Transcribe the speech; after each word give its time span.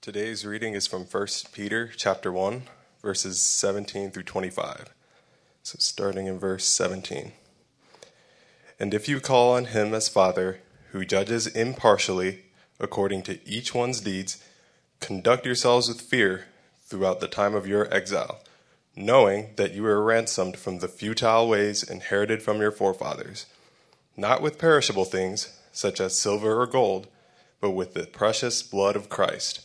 Today's 0.00 0.46
reading 0.46 0.74
is 0.74 0.86
from 0.86 1.02
1 1.02 1.26
Peter 1.50 1.90
chapter 1.94 2.30
1, 2.30 2.62
verses 3.02 3.42
17 3.42 4.12
through 4.12 4.22
25. 4.22 4.94
So 5.64 5.76
starting 5.80 6.28
in 6.28 6.38
verse 6.38 6.64
17. 6.66 7.32
And 8.78 8.94
if 8.94 9.08
you 9.08 9.18
call 9.18 9.54
on 9.54 9.66
him 9.66 9.92
as 9.92 10.08
Father, 10.08 10.60
who 10.92 11.04
judges 11.04 11.48
impartially 11.48 12.44
according 12.78 13.24
to 13.24 13.40
each 13.44 13.74
one's 13.74 14.00
deeds, 14.00 14.40
conduct 15.00 15.44
yourselves 15.44 15.88
with 15.88 16.00
fear 16.00 16.44
throughout 16.84 17.18
the 17.18 17.26
time 17.26 17.56
of 17.56 17.66
your 17.66 17.92
exile, 17.92 18.40
knowing 18.94 19.48
that 19.56 19.74
you 19.74 19.82
were 19.82 20.02
ransomed 20.02 20.56
from 20.56 20.78
the 20.78 20.88
futile 20.88 21.48
ways 21.48 21.82
inherited 21.82 22.40
from 22.40 22.60
your 22.60 22.70
forefathers, 22.70 23.46
not 24.16 24.42
with 24.42 24.60
perishable 24.60 25.04
things, 25.04 25.58
such 25.72 26.00
as 26.00 26.16
silver 26.16 26.62
or 26.62 26.68
gold, 26.68 27.08
but 27.60 27.72
with 27.72 27.94
the 27.94 28.06
precious 28.06 28.62
blood 28.62 28.94
of 28.94 29.08
Christ, 29.08 29.64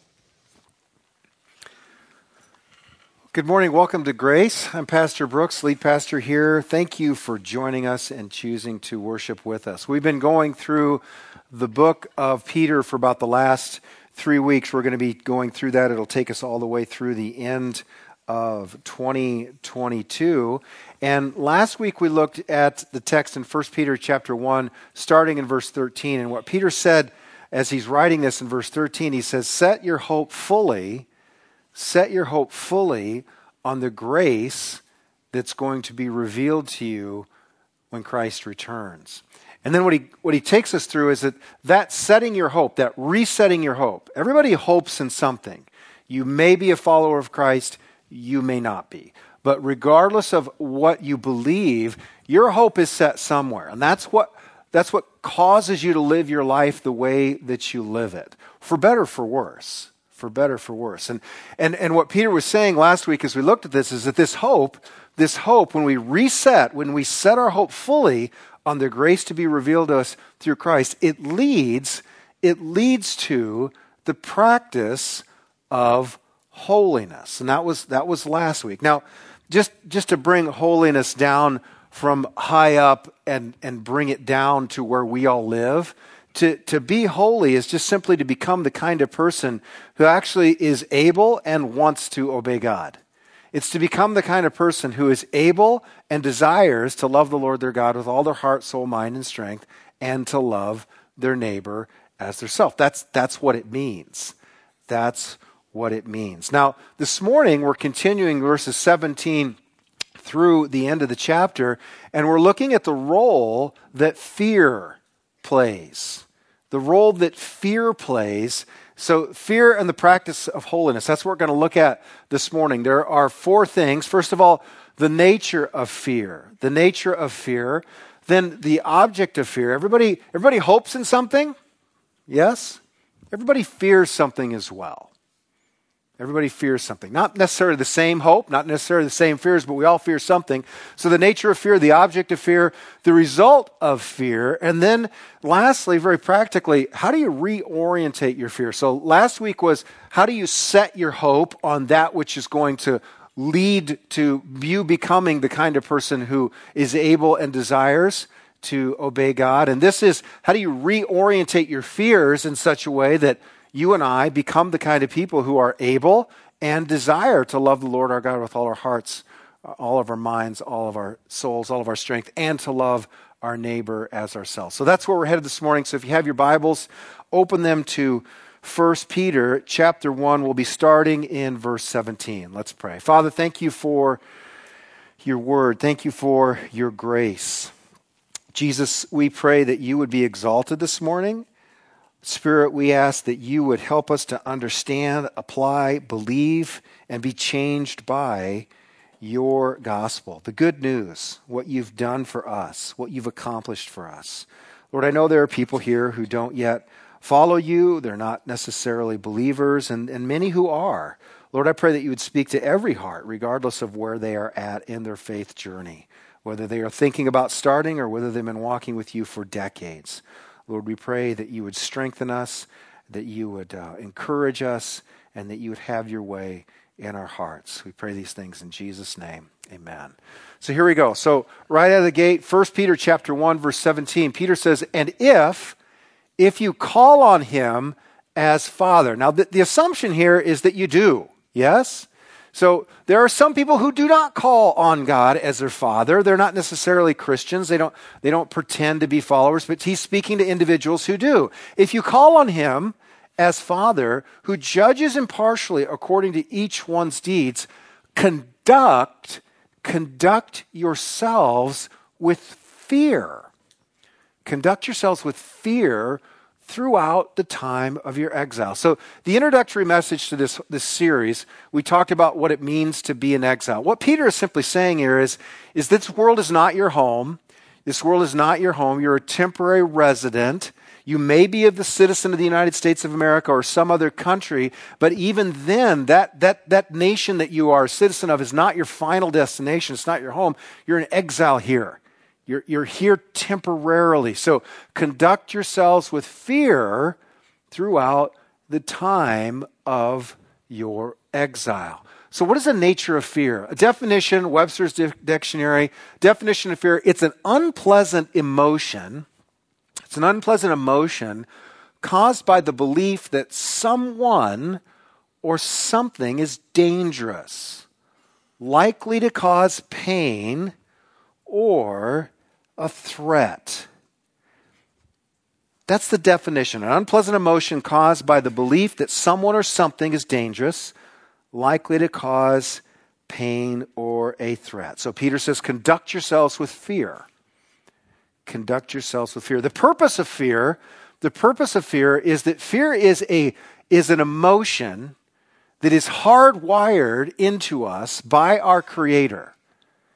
Good 3.33 3.45
morning. 3.45 3.71
Welcome 3.71 4.03
to 4.03 4.11
Grace. 4.11 4.75
I'm 4.75 4.85
Pastor 4.85 5.25
Brooks, 5.25 5.63
lead 5.63 5.79
pastor 5.79 6.19
here. 6.19 6.61
Thank 6.61 6.99
you 6.99 7.15
for 7.15 7.39
joining 7.39 7.87
us 7.87 8.11
and 8.11 8.29
choosing 8.29 8.77
to 8.81 8.99
worship 8.99 9.45
with 9.45 9.69
us. 9.69 9.87
We've 9.87 10.03
been 10.03 10.19
going 10.19 10.53
through 10.53 11.01
the 11.49 11.69
book 11.69 12.07
of 12.17 12.45
Peter 12.45 12.83
for 12.83 12.97
about 12.97 13.19
the 13.19 13.27
last 13.27 13.79
three 14.11 14.37
weeks. 14.37 14.73
We're 14.73 14.81
going 14.81 14.91
to 14.91 14.97
be 14.97 15.13
going 15.13 15.49
through 15.49 15.71
that. 15.71 15.91
It'll 15.91 16.05
take 16.05 16.29
us 16.29 16.43
all 16.43 16.59
the 16.59 16.67
way 16.67 16.83
through 16.83 17.15
the 17.15 17.37
end 17.37 17.83
of 18.27 18.77
2022. 18.83 20.59
And 21.01 21.33
last 21.37 21.79
week 21.79 22.01
we 22.01 22.09
looked 22.09 22.41
at 22.49 22.83
the 22.91 22.99
text 22.99 23.37
in 23.37 23.43
1 23.43 23.63
Peter 23.71 23.95
chapter 23.95 24.35
1, 24.35 24.69
starting 24.93 25.37
in 25.37 25.45
verse 25.45 25.69
13. 25.69 26.19
And 26.19 26.31
what 26.31 26.45
Peter 26.45 26.69
said 26.69 27.13
as 27.49 27.69
he's 27.69 27.87
writing 27.87 28.19
this 28.19 28.41
in 28.41 28.49
verse 28.49 28.69
13, 28.69 29.13
he 29.13 29.21
says, 29.21 29.47
Set 29.47 29.85
your 29.85 29.99
hope 29.99 30.33
fully, 30.33 31.07
set 31.73 32.11
your 32.11 32.25
hope 32.25 32.51
fully 32.51 33.23
on 33.63 33.79
the 33.79 33.89
grace 33.89 34.81
that's 35.31 35.53
going 35.53 35.81
to 35.83 35.93
be 35.93 36.09
revealed 36.09 36.67
to 36.67 36.85
you 36.85 37.25
when 37.89 38.03
Christ 38.03 38.45
returns. 38.45 39.23
And 39.63 39.75
then 39.75 39.83
what 39.83 39.93
he, 39.93 40.05
what 40.21 40.33
he 40.33 40.41
takes 40.41 40.73
us 40.73 40.85
through 40.85 41.11
is 41.11 41.21
that 41.21 41.35
that 41.63 41.91
setting 41.91 42.33
your 42.33 42.49
hope, 42.49 42.77
that 42.77 42.93
resetting 42.97 43.61
your 43.61 43.75
hope. 43.75 44.09
Everybody 44.15 44.53
hopes 44.53 44.99
in 44.99 45.09
something. 45.09 45.67
You 46.07 46.25
may 46.25 46.55
be 46.55 46.71
a 46.71 46.75
follower 46.75 47.19
of 47.19 47.31
Christ, 47.31 47.77
you 48.09 48.41
may 48.41 48.59
not 48.59 48.89
be. 48.89 49.13
But 49.43 49.63
regardless 49.63 50.33
of 50.33 50.49
what 50.57 51.03
you 51.03 51.17
believe, 51.17 51.97
your 52.27 52.51
hope 52.51 52.77
is 52.77 52.89
set 52.89 53.19
somewhere. 53.19 53.67
And 53.67 53.81
that's 53.81 54.11
what 54.11 54.33
that's 54.71 54.93
what 54.93 55.21
causes 55.21 55.83
you 55.83 55.93
to 55.93 55.99
live 55.99 56.29
your 56.29 56.43
life 56.45 56.81
the 56.81 56.91
way 56.93 57.33
that 57.33 57.73
you 57.73 57.83
live 57.83 58.13
it, 58.13 58.35
for 58.59 58.77
better, 58.77 59.05
for 59.05 59.25
worse. 59.25 59.91
For 60.21 60.29
better, 60.29 60.59
for 60.59 60.73
worse. 60.73 61.09
And, 61.09 61.19
and, 61.57 61.73
and 61.73 61.95
what 61.95 62.07
Peter 62.07 62.29
was 62.29 62.45
saying 62.45 62.75
last 62.75 63.07
week 63.07 63.25
as 63.25 63.35
we 63.35 63.41
looked 63.41 63.65
at 63.65 63.71
this 63.71 63.91
is 63.91 64.03
that 64.03 64.17
this 64.17 64.35
hope, 64.35 64.77
this 65.15 65.37
hope, 65.37 65.73
when 65.73 65.83
we 65.83 65.97
reset, 65.97 66.75
when 66.75 66.93
we 66.93 67.03
set 67.03 67.39
our 67.39 67.49
hope 67.49 67.71
fully 67.71 68.31
on 68.63 68.77
the 68.77 68.87
grace 68.87 69.23
to 69.23 69.33
be 69.33 69.47
revealed 69.47 69.87
to 69.87 69.97
us 69.97 70.15
through 70.39 70.57
Christ, 70.57 70.95
it 71.01 71.23
leads, 71.23 72.03
it 72.43 72.61
leads 72.61 73.15
to 73.15 73.71
the 74.05 74.13
practice 74.13 75.23
of 75.71 76.19
holiness. 76.51 77.39
And 77.39 77.49
that 77.49 77.65
was, 77.65 77.85
that 77.85 78.05
was 78.05 78.27
last 78.27 78.63
week. 78.63 78.83
Now, 78.83 79.01
just, 79.49 79.71
just 79.87 80.09
to 80.09 80.17
bring 80.17 80.45
holiness 80.45 81.15
down 81.15 81.61
from 81.89 82.27
high 82.37 82.75
up 82.75 83.11
and, 83.25 83.55
and 83.63 83.83
bring 83.83 84.09
it 84.09 84.23
down 84.23 84.67
to 84.67 84.83
where 84.83 85.03
we 85.03 85.25
all 85.25 85.47
live. 85.47 85.95
To, 86.35 86.57
to 86.57 86.79
be 86.79 87.05
holy 87.05 87.55
is 87.55 87.67
just 87.67 87.85
simply 87.85 88.15
to 88.17 88.23
become 88.23 88.63
the 88.63 88.71
kind 88.71 89.01
of 89.01 89.11
person 89.11 89.61
who 89.95 90.05
actually 90.05 90.61
is 90.61 90.85
able 90.91 91.41
and 91.43 91.75
wants 91.75 92.07
to 92.09 92.31
obey 92.31 92.59
God. 92.59 92.97
It's 93.51 93.69
to 93.71 93.79
become 93.79 94.13
the 94.13 94.21
kind 94.21 94.45
of 94.45 94.53
person 94.53 94.93
who 94.93 95.09
is 95.09 95.27
able 95.33 95.83
and 96.09 96.23
desires 96.23 96.95
to 96.95 97.07
love 97.07 97.29
the 97.29 97.37
Lord 97.37 97.59
their 97.59 97.73
God 97.73 97.97
with 97.97 98.07
all 98.07 98.23
their 98.23 98.33
heart, 98.33 98.63
soul, 98.63 98.87
mind, 98.87 99.15
and 99.15 99.25
strength, 99.25 99.65
and 99.99 100.25
to 100.27 100.39
love 100.39 100.87
their 101.17 101.35
neighbor 101.35 101.89
as 102.17 102.39
their 102.39 102.47
self. 102.47 102.77
That's, 102.77 103.03
that's 103.11 103.41
what 103.41 103.55
it 103.55 103.69
means. 103.69 104.35
That's 104.87 105.37
what 105.73 105.91
it 105.91 106.07
means. 106.07 106.51
Now, 106.51 106.75
this 106.97 107.21
morning 107.21 107.61
we're 107.61 107.73
continuing 107.73 108.39
verses 108.41 108.77
17 108.77 109.57
through 110.17 110.69
the 110.69 110.87
end 110.87 111.01
of 111.01 111.09
the 111.09 111.15
chapter, 111.15 111.77
and 112.13 112.27
we're 112.27 112.39
looking 112.39 112.73
at 112.73 112.85
the 112.85 112.93
role 112.93 113.75
that 113.93 114.17
fear 114.17 114.97
plays. 115.43 116.25
The 116.69 116.79
role 116.79 117.13
that 117.13 117.35
fear 117.35 117.93
plays. 117.93 118.65
So, 118.95 119.33
fear 119.33 119.75
and 119.75 119.89
the 119.89 119.93
practice 119.93 120.47
of 120.47 120.65
holiness. 120.65 121.07
That's 121.07 121.25
what 121.25 121.31
we're 121.31 121.37
going 121.37 121.51
to 121.51 121.55
look 121.57 121.75
at 121.75 122.03
this 122.29 122.53
morning. 122.53 122.83
There 122.83 123.05
are 123.05 123.29
four 123.29 123.65
things. 123.65 124.05
First 124.05 124.31
of 124.31 124.39
all, 124.39 124.63
the 124.97 125.09
nature 125.09 125.65
of 125.65 125.89
fear. 125.89 126.51
The 126.59 126.69
nature 126.69 127.13
of 127.13 127.31
fear. 127.31 127.83
Then 128.27 128.61
the 128.61 128.81
object 128.81 129.37
of 129.37 129.47
fear. 129.47 129.71
Everybody, 129.71 130.21
everybody 130.29 130.57
hopes 130.57 130.95
in 130.95 131.03
something? 131.03 131.55
Yes? 132.27 132.79
Everybody 133.33 133.63
fears 133.63 134.11
something 134.11 134.53
as 134.53 134.71
well. 134.71 135.10
Everybody 136.21 136.49
fears 136.49 136.83
something. 136.83 137.11
Not 137.11 137.35
necessarily 137.35 137.77
the 137.77 137.83
same 137.83 138.19
hope, 138.19 138.47
not 138.47 138.67
necessarily 138.67 139.05
the 139.05 139.09
same 139.09 139.37
fears, 139.37 139.65
but 139.65 139.73
we 139.73 139.85
all 139.85 139.97
fear 139.97 140.19
something. 140.19 140.63
So 140.95 141.09
the 141.09 141.17
nature 141.17 141.49
of 141.49 141.57
fear, 141.57 141.79
the 141.79 141.93
object 141.93 142.31
of 142.31 142.39
fear, 142.39 142.73
the 143.01 143.11
result 143.11 143.71
of 143.81 144.03
fear, 144.03 144.59
and 144.61 144.83
then 144.83 145.09
lastly, 145.41 145.97
very 145.97 146.19
practically, 146.19 146.87
how 146.93 147.09
do 147.09 147.17
you 147.17 147.31
reorientate 147.31 148.37
your 148.37 148.49
fear? 148.49 148.71
So 148.71 148.95
last 148.95 149.41
week 149.41 149.63
was 149.63 149.83
how 150.11 150.27
do 150.27 150.33
you 150.33 150.45
set 150.45 150.95
your 150.95 151.09
hope 151.09 151.55
on 151.63 151.87
that 151.87 152.13
which 152.13 152.37
is 152.37 152.45
going 152.45 152.77
to 152.77 153.01
lead 153.35 153.97
to 154.09 154.43
you 154.61 154.83
becoming 154.83 155.41
the 155.41 155.49
kind 155.49 155.75
of 155.75 155.87
person 155.87 156.27
who 156.27 156.51
is 156.75 156.93
able 156.93 157.35
and 157.35 157.51
desires 157.51 158.27
to 158.61 158.95
obey 158.99 159.33
God. 159.33 159.67
And 159.67 159.81
this 159.81 160.03
is 160.03 160.21
how 160.43 160.53
do 160.53 160.59
you 160.59 160.69
reorientate 160.69 161.67
your 161.67 161.81
fears 161.81 162.45
in 162.45 162.55
such 162.55 162.85
a 162.85 162.91
way 162.91 163.17
that 163.17 163.39
you 163.71 163.93
and 163.93 164.03
I 164.03 164.29
become 164.29 164.71
the 164.71 164.79
kind 164.79 165.03
of 165.03 165.09
people 165.09 165.43
who 165.43 165.57
are 165.57 165.75
able 165.79 166.29
and 166.61 166.87
desire 166.87 167.43
to 167.45 167.59
love 167.59 167.81
the 167.81 167.87
Lord 167.87 168.11
our 168.11 168.21
God 168.21 168.41
with 168.41 168.55
all 168.55 168.65
our 168.65 168.75
hearts, 168.75 169.23
uh, 169.65 169.71
all 169.71 169.99
of 169.99 170.09
our 170.09 170.17
minds, 170.17 170.61
all 170.61 170.89
of 170.89 170.95
our 170.95 171.17
souls, 171.27 171.69
all 171.69 171.81
of 171.81 171.87
our 171.87 171.95
strength, 171.95 172.31
and 172.35 172.59
to 172.59 172.71
love 172.71 173.07
our 173.41 173.57
neighbor 173.57 174.07
as 174.11 174.35
ourselves. 174.35 174.75
So 174.75 174.85
that's 174.85 175.07
where 175.07 175.17
we're 175.17 175.25
headed 175.25 175.43
this 175.43 175.61
morning. 175.61 175.85
So 175.85 175.97
if 175.97 176.03
you 176.03 176.11
have 176.11 176.25
your 176.25 176.35
Bibles, 176.35 176.87
open 177.31 177.63
them 177.63 177.83
to 177.85 178.23
1 178.63 178.95
Peter 179.09 179.59
chapter 179.59 180.11
1. 180.11 180.43
We'll 180.43 180.53
be 180.53 180.63
starting 180.63 181.23
in 181.23 181.57
verse 181.57 181.83
17. 181.83 182.53
Let's 182.53 182.73
pray. 182.73 182.99
Father, 182.99 183.31
thank 183.31 183.61
you 183.61 183.71
for 183.71 184.19
your 185.23 185.39
word. 185.39 185.79
Thank 185.79 186.05
you 186.05 186.11
for 186.11 186.59
your 186.71 186.91
grace. 186.91 187.71
Jesus, 188.53 189.05
we 189.11 189.29
pray 189.29 189.63
that 189.63 189.79
you 189.79 189.97
would 189.97 190.09
be 190.09 190.23
exalted 190.23 190.79
this 190.79 191.01
morning 191.01 191.45
Spirit, 192.23 192.71
we 192.71 192.91
ask 192.91 193.23
that 193.23 193.37
you 193.37 193.63
would 193.63 193.79
help 193.79 194.11
us 194.11 194.25
to 194.25 194.47
understand, 194.47 195.29
apply, 195.35 195.97
believe, 195.99 196.81
and 197.09 197.21
be 197.21 197.33
changed 197.33 198.05
by 198.05 198.67
your 199.19 199.77
gospel, 199.77 200.41
the 200.43 200.51
good 200.51 200.81
news, 200.81 201.39
what 201.47 201.67
you've 201.67 201.95
done 201.95 202.25
for 202.25 202.47
us, 202.47 202.97
what 202.97 203.11
you've 203.11 203.27
accomplished 203.27 203.89
for 203.89 204.07
us. 204.07 204.45
Lord, 204.91 205.05
I 205.05 205.11
know 205.11 205.27
there 205.27 205.41
are 205.41 205.47
people 205.47 205.79
here 205.79 206.11
who 206.11 206.25
don't 206.25 206.55
yet 206.55 206.87
follow 207.19 207.55
you, 207.55 207.99
they're 207.99 208.17
not 208.17 208.45
necessarily 208.45 209.17
believers, 209.17 209.89
and, 209.89 210.09
and 210.09 210.27
many 210.27 210.49
who 210.49 210.67
are. 210.67 211.17
Lord, 211.51 211.67
I 211.67 211.73
pray 211.73 211.91
that 211.91 212.01
you 212.01 212.09
would 212.09 212.19
speak 212.19 212.49
to 212.49 212.63
every 212.63 212.93
heart, 212.93 213.25
regardless 213.25 213.81
of 213.81 213.95
where 213.95 214.17
they 214.17 214.35
are 214.35 214.53
at 214.55 214.83
in 214.89 215.03
their 215.03 215.17
faith 215.17 215.55
journey, 215.55 216.07
whether 216.43 216.65
they 216.67 216.81
are 216.81 216.89
thinking 216.89 217.27
about 217.27 217.51
starting 217.51 217.99
or 217.99 218.07
whether 218.07 218.31
they've 218.31 218.45
been 218.45 218.59
walking 218.59 218.95
with 218.95 219.13
you 219.13 219.25
for 219.25 219.43
decades. 219.43 220.21
Lord, 220.71 220.87
we 220.87 220.95
pray 220.95 221.33
that 221.33 221.49
you 221.49 221.65
would 221.65 221.75
strengthen 221.75 222.29
us, 222.29 222.65
that 223.09 223.25
you 223.25 223.49
would 223.49 223.75
uh, 223.75 223.95
encourage 223.99 224.63
us, 224.63 225.01
and 225.35 225.49
that 225.49 225.57
you 225.57 225.69
would 225.69 225.79
have 225.79 226.09
your 226.09 226.23
way 226.23 226.65
in 226.97 227.15
our 227.15 227.25
hearts. 227.25 227.83
We 227.83 227.91
pray 227.91 228.13
these 228.13 228.31
things 228.31 228.61
in 228.61 228.71
Jesus' 228.71 229.17
name. 229.17 229.49
Amen. 229.71 230.13
So 230.61 230.71
here 230.71 230.85
we 230.85 230.95
go. 230.95 231.13
So 231.13 231.45
right 231.67 231.91
out 231.91 231.99
of 231.99 232.03
the 232.05 232.11
gate, 232.11 232.49
1 232.49 232.65
Peter 232.73 232.95
chapter 232.95 233.33
1 233.35 233.57
verse 233.59 233.77
17, 233.77 234.31
Peter 234.31 234.55
says, 234.55 234.83
"And 234.93 235.13
if 235.19 235.75
if 236.37 236.61
you 236.61 236.73
call 236.73 237.21
on 237.21 237.41
him 237.41 237.95
as 238.35 238.67
father." 238.67 239.15
Now 239.17 239.31
the, 239.31 239.47
the 239.51 239.61
assumption 239.61 240.13
here 240.13 240.39
is 240.39 240.61
that 240.61 240.75
you 240.75 240.87
do. 240.87 241.29
Yes? 241.53 242.07
So 242.53 242.85
there 243.05 243.19
are 243.23 243.29
some 243.29 243.53
people 243.53 243.77
who 243.77 243.91
do 243.91 244.07
not 244.07 244.33
call 244.33 244.73
on 244.73 245.05
God 245.05 245.37
as 245.37 245.59
their 245.59 245.69
father. 245.69 246.21
They're 246.21 246.37
not 246.37 246.53
necessarily 246.53 247.13
Christians. 247.13 247.69
They 247.69 247.77
don't 247.77 247.93
they 248.21 248.29
don't 248.29 248.49
pretend 248.49 249.01
to 249.01 249.07
be 249.07 249.21
followers, 249.21 249.65
but 249.65 249.83
he's 249.83 249.99
speaking 249.99 250.37
to 250.37 250.45
individuals 250.45 251.05
who 251.05 251.17
do. 251.17 251.49
If 251.77 251.93
you 251.93 252.01
call 252.01 252.37
on 252.37 252.49
him 252.49 252.93
as 253.37 253.59
father 253.59 254.25
who 254.43 254.57
judges 254.57 255.15
impartially 255.15 255.83
according 255.83 256.33
to 256.33 256.53
each 256.53 256.87
one's 256.87 257.21
deeds, 257.21 257.67
conduct 258.15 259.41
conduct 259.83 260.65
yourselves 260.71 261.89
with 262.19 262.39
fear. 262.39 263.45
Conduct 264.45 264.87
yourselves 264.87 265.23
with 265.23 265.35
fear 265.35 266.19
throughout 266.71 267.35
the 267.35 267.43
time 267.43 267.97
of 268.05 268.17
your 268.17 268.35
exile. 268.35 268.75
So, 268.75 268.97
the 269.25 269.35
introductory 269.35 269.83
message 269.83 270.29
to 270.29 270.37
this, 270.37 270.61
this 270.69 270.85
series, 270.85 271.45
we 271.71 271.83
talked 271.83 272.11
about 272.11 272.37
what 272.37 272.51
it 272.51 272.61
means 272.61 273.01
to 273.03 273.13
be 273.13 273.33
in 273.33 273.43
exile. 273.43 273.83
What 273.83 273.99
Peter 273.99 274.27
is 274.27 274.35
simply 274.35 274.63
saying 274.63 274.99
here 274.99 275.19
is, 275.19 275.37
is 275.73 275.89
this 275.89 276.09
world 276.09 276.39
is 276.39 276.49
not 276.49 276.73
your 276.73 276.89
home. 276.89 277.39
This 277.83 278.03
world 278.03 278.23
is 278.23 278.33
not 278.33 278.61
your 278.61 278.73
home. 278.73 279.01
You're 279.01 279.17
a 279.17 279.21
temporary 279.21 279.83
resident. 279.83 280.71
You 281.03 281.17
may 281.17 281.47
be 281.47 281.65
of 281.65 281.75
the 281.75 281.83
citizen 281.83 282.31
of 282.31 282.37
the 282.37 282.45
United 282.45 282.75
States 282.75 283.03
of 283.03 283.13
America 283.13 283.51
or 283.51 283.63
some 283.63 283.91
other 283.91 284.11
country, 284.11 284.71
but 284.99 285.11
even 285.13 285.53
then, 285.65 286.05
that, 286.05 286.39
that, 286.39 286.69
that 286.69 286.93
nation 286.93 287.37
that 287.39 287.51
you 287.51 287.71
are 287.71 287.85
a 287.85 287.89
citizen 287.89 288.29
of 288.29 288.39
is 288.39 288.53
not 288.53 288.75
your 288.75 288.85
final 288.85 289.31
destination. 289.31 289.93
It's 289.93 290.07
not 290.07 290.21
your 290.21 290.31
home. 290.31 290.55
You're 290.85 290.99
in 290.99 291.07
exile 291.11 291.57
here. 291.57 292.00
You're, 292.51 292.63
you're 292.67 292.85
here 292.85 293.17
temporarily. 293.17 294.33
So 294.33 294.61
conduct 294.93 295.53
yourselves 295.53 296.11
with 296.11 296.25
fear 296.25 297.17
throughout 297.69 298.35
the 298.69 298.79
time 298.79 299.65
of 299.85 300.37
your 300.67 301.17
exile. 301.33 302.05
So, 302.33 302.45
what 302.45 302.55
is 302.55 302.63
the 302.63 302.73
nature 302.73 303.17
of 303.17 303.25
fear? 303.25 303.65
A 303.69 303.75
definition, 303.75 304.51
Webster's 304.51 304.93
dictionary, 304.93 305.91
definition 306.21 306.71
of 306.71 306.79
fear, 306.79 307.01
it's 307.03 307.23
an 307.23 307.33
unpleasant 307.43 308.29
emotion 308.33 309.25
it's 310.11 310.17
an 310.17 310.25
unpleasant 310.25 310.73
emotion 310.73 311.47
caused 312.01 312.45
by 312.45 312.59
the 312.59 312.73
belief 312.73 313.31
that 313.31 313.53
someone 313.53 314.81
or 315.41 315.57
something 315.57 316.39
is 316.39 316.57
dangerous, 316.73 317.87
likely 318.59 319.21
to 319.21 319.29
cause 319.29 319.79
pain, 319.89 320.73
or 321.45 322.31
a 322.77 322.89
threat. 322.89 323.87
That's 325.87 326.07
the 326.07 326.17
definition 326.17 326.83
an 326.83 326.91
unpleasant 326.91 327.35
emotion 327.35 327.81
caused 327.81 328.25
by 328.25 328.39
the 328.39 328.49
belief 328.49 328.95
that 328.97 329.09
someone 329.09 329.55
or 329.55 329.63
something 329.63 330.13
is 330.13 330.23
dangerous, 330.23 330.93
likely 331.51 331.99
to 331.99 332.07
cause 332.07 332.81
pain 333.27 333.85
or 333.95 334.35
a 334.39 334.55
threat. 334.55 334.99
So 334.99 335.11
Peter 335.11 335.37
says, 335.37 335.59
conduct 335.61 336.13
yourselves 336.13 336.59
with 336.59 336.69
fear 336.69 337.25
conduct 338.51 338.93
yourselves 338.93 339.33
with 339.33 339.43
fear. 339.43 339.61
The 339.61 339.69
purpose 339.69 340.19
of 340.19 340.27
fear, 340.27 340.79
the 341.21 341.31
purpose 341.31 341.75
of 341.75 341.85
fear 341.85 342.17
is 342.17 342.43
that 342.43 342.61
fear 342.61 342.93
is 342.93 343.25
a 343.29 343.55
is 343.89 344.09
an 344.09 344.19
emotion 344.19 345.15
that 345.81 345.91
is 345.91 346.07
hardwired 346.07 347.33
into 347.37 347.83
us 347.83 348.21
by 348.21 348.59
our 348.59 348.81
creator. 348.81 349.55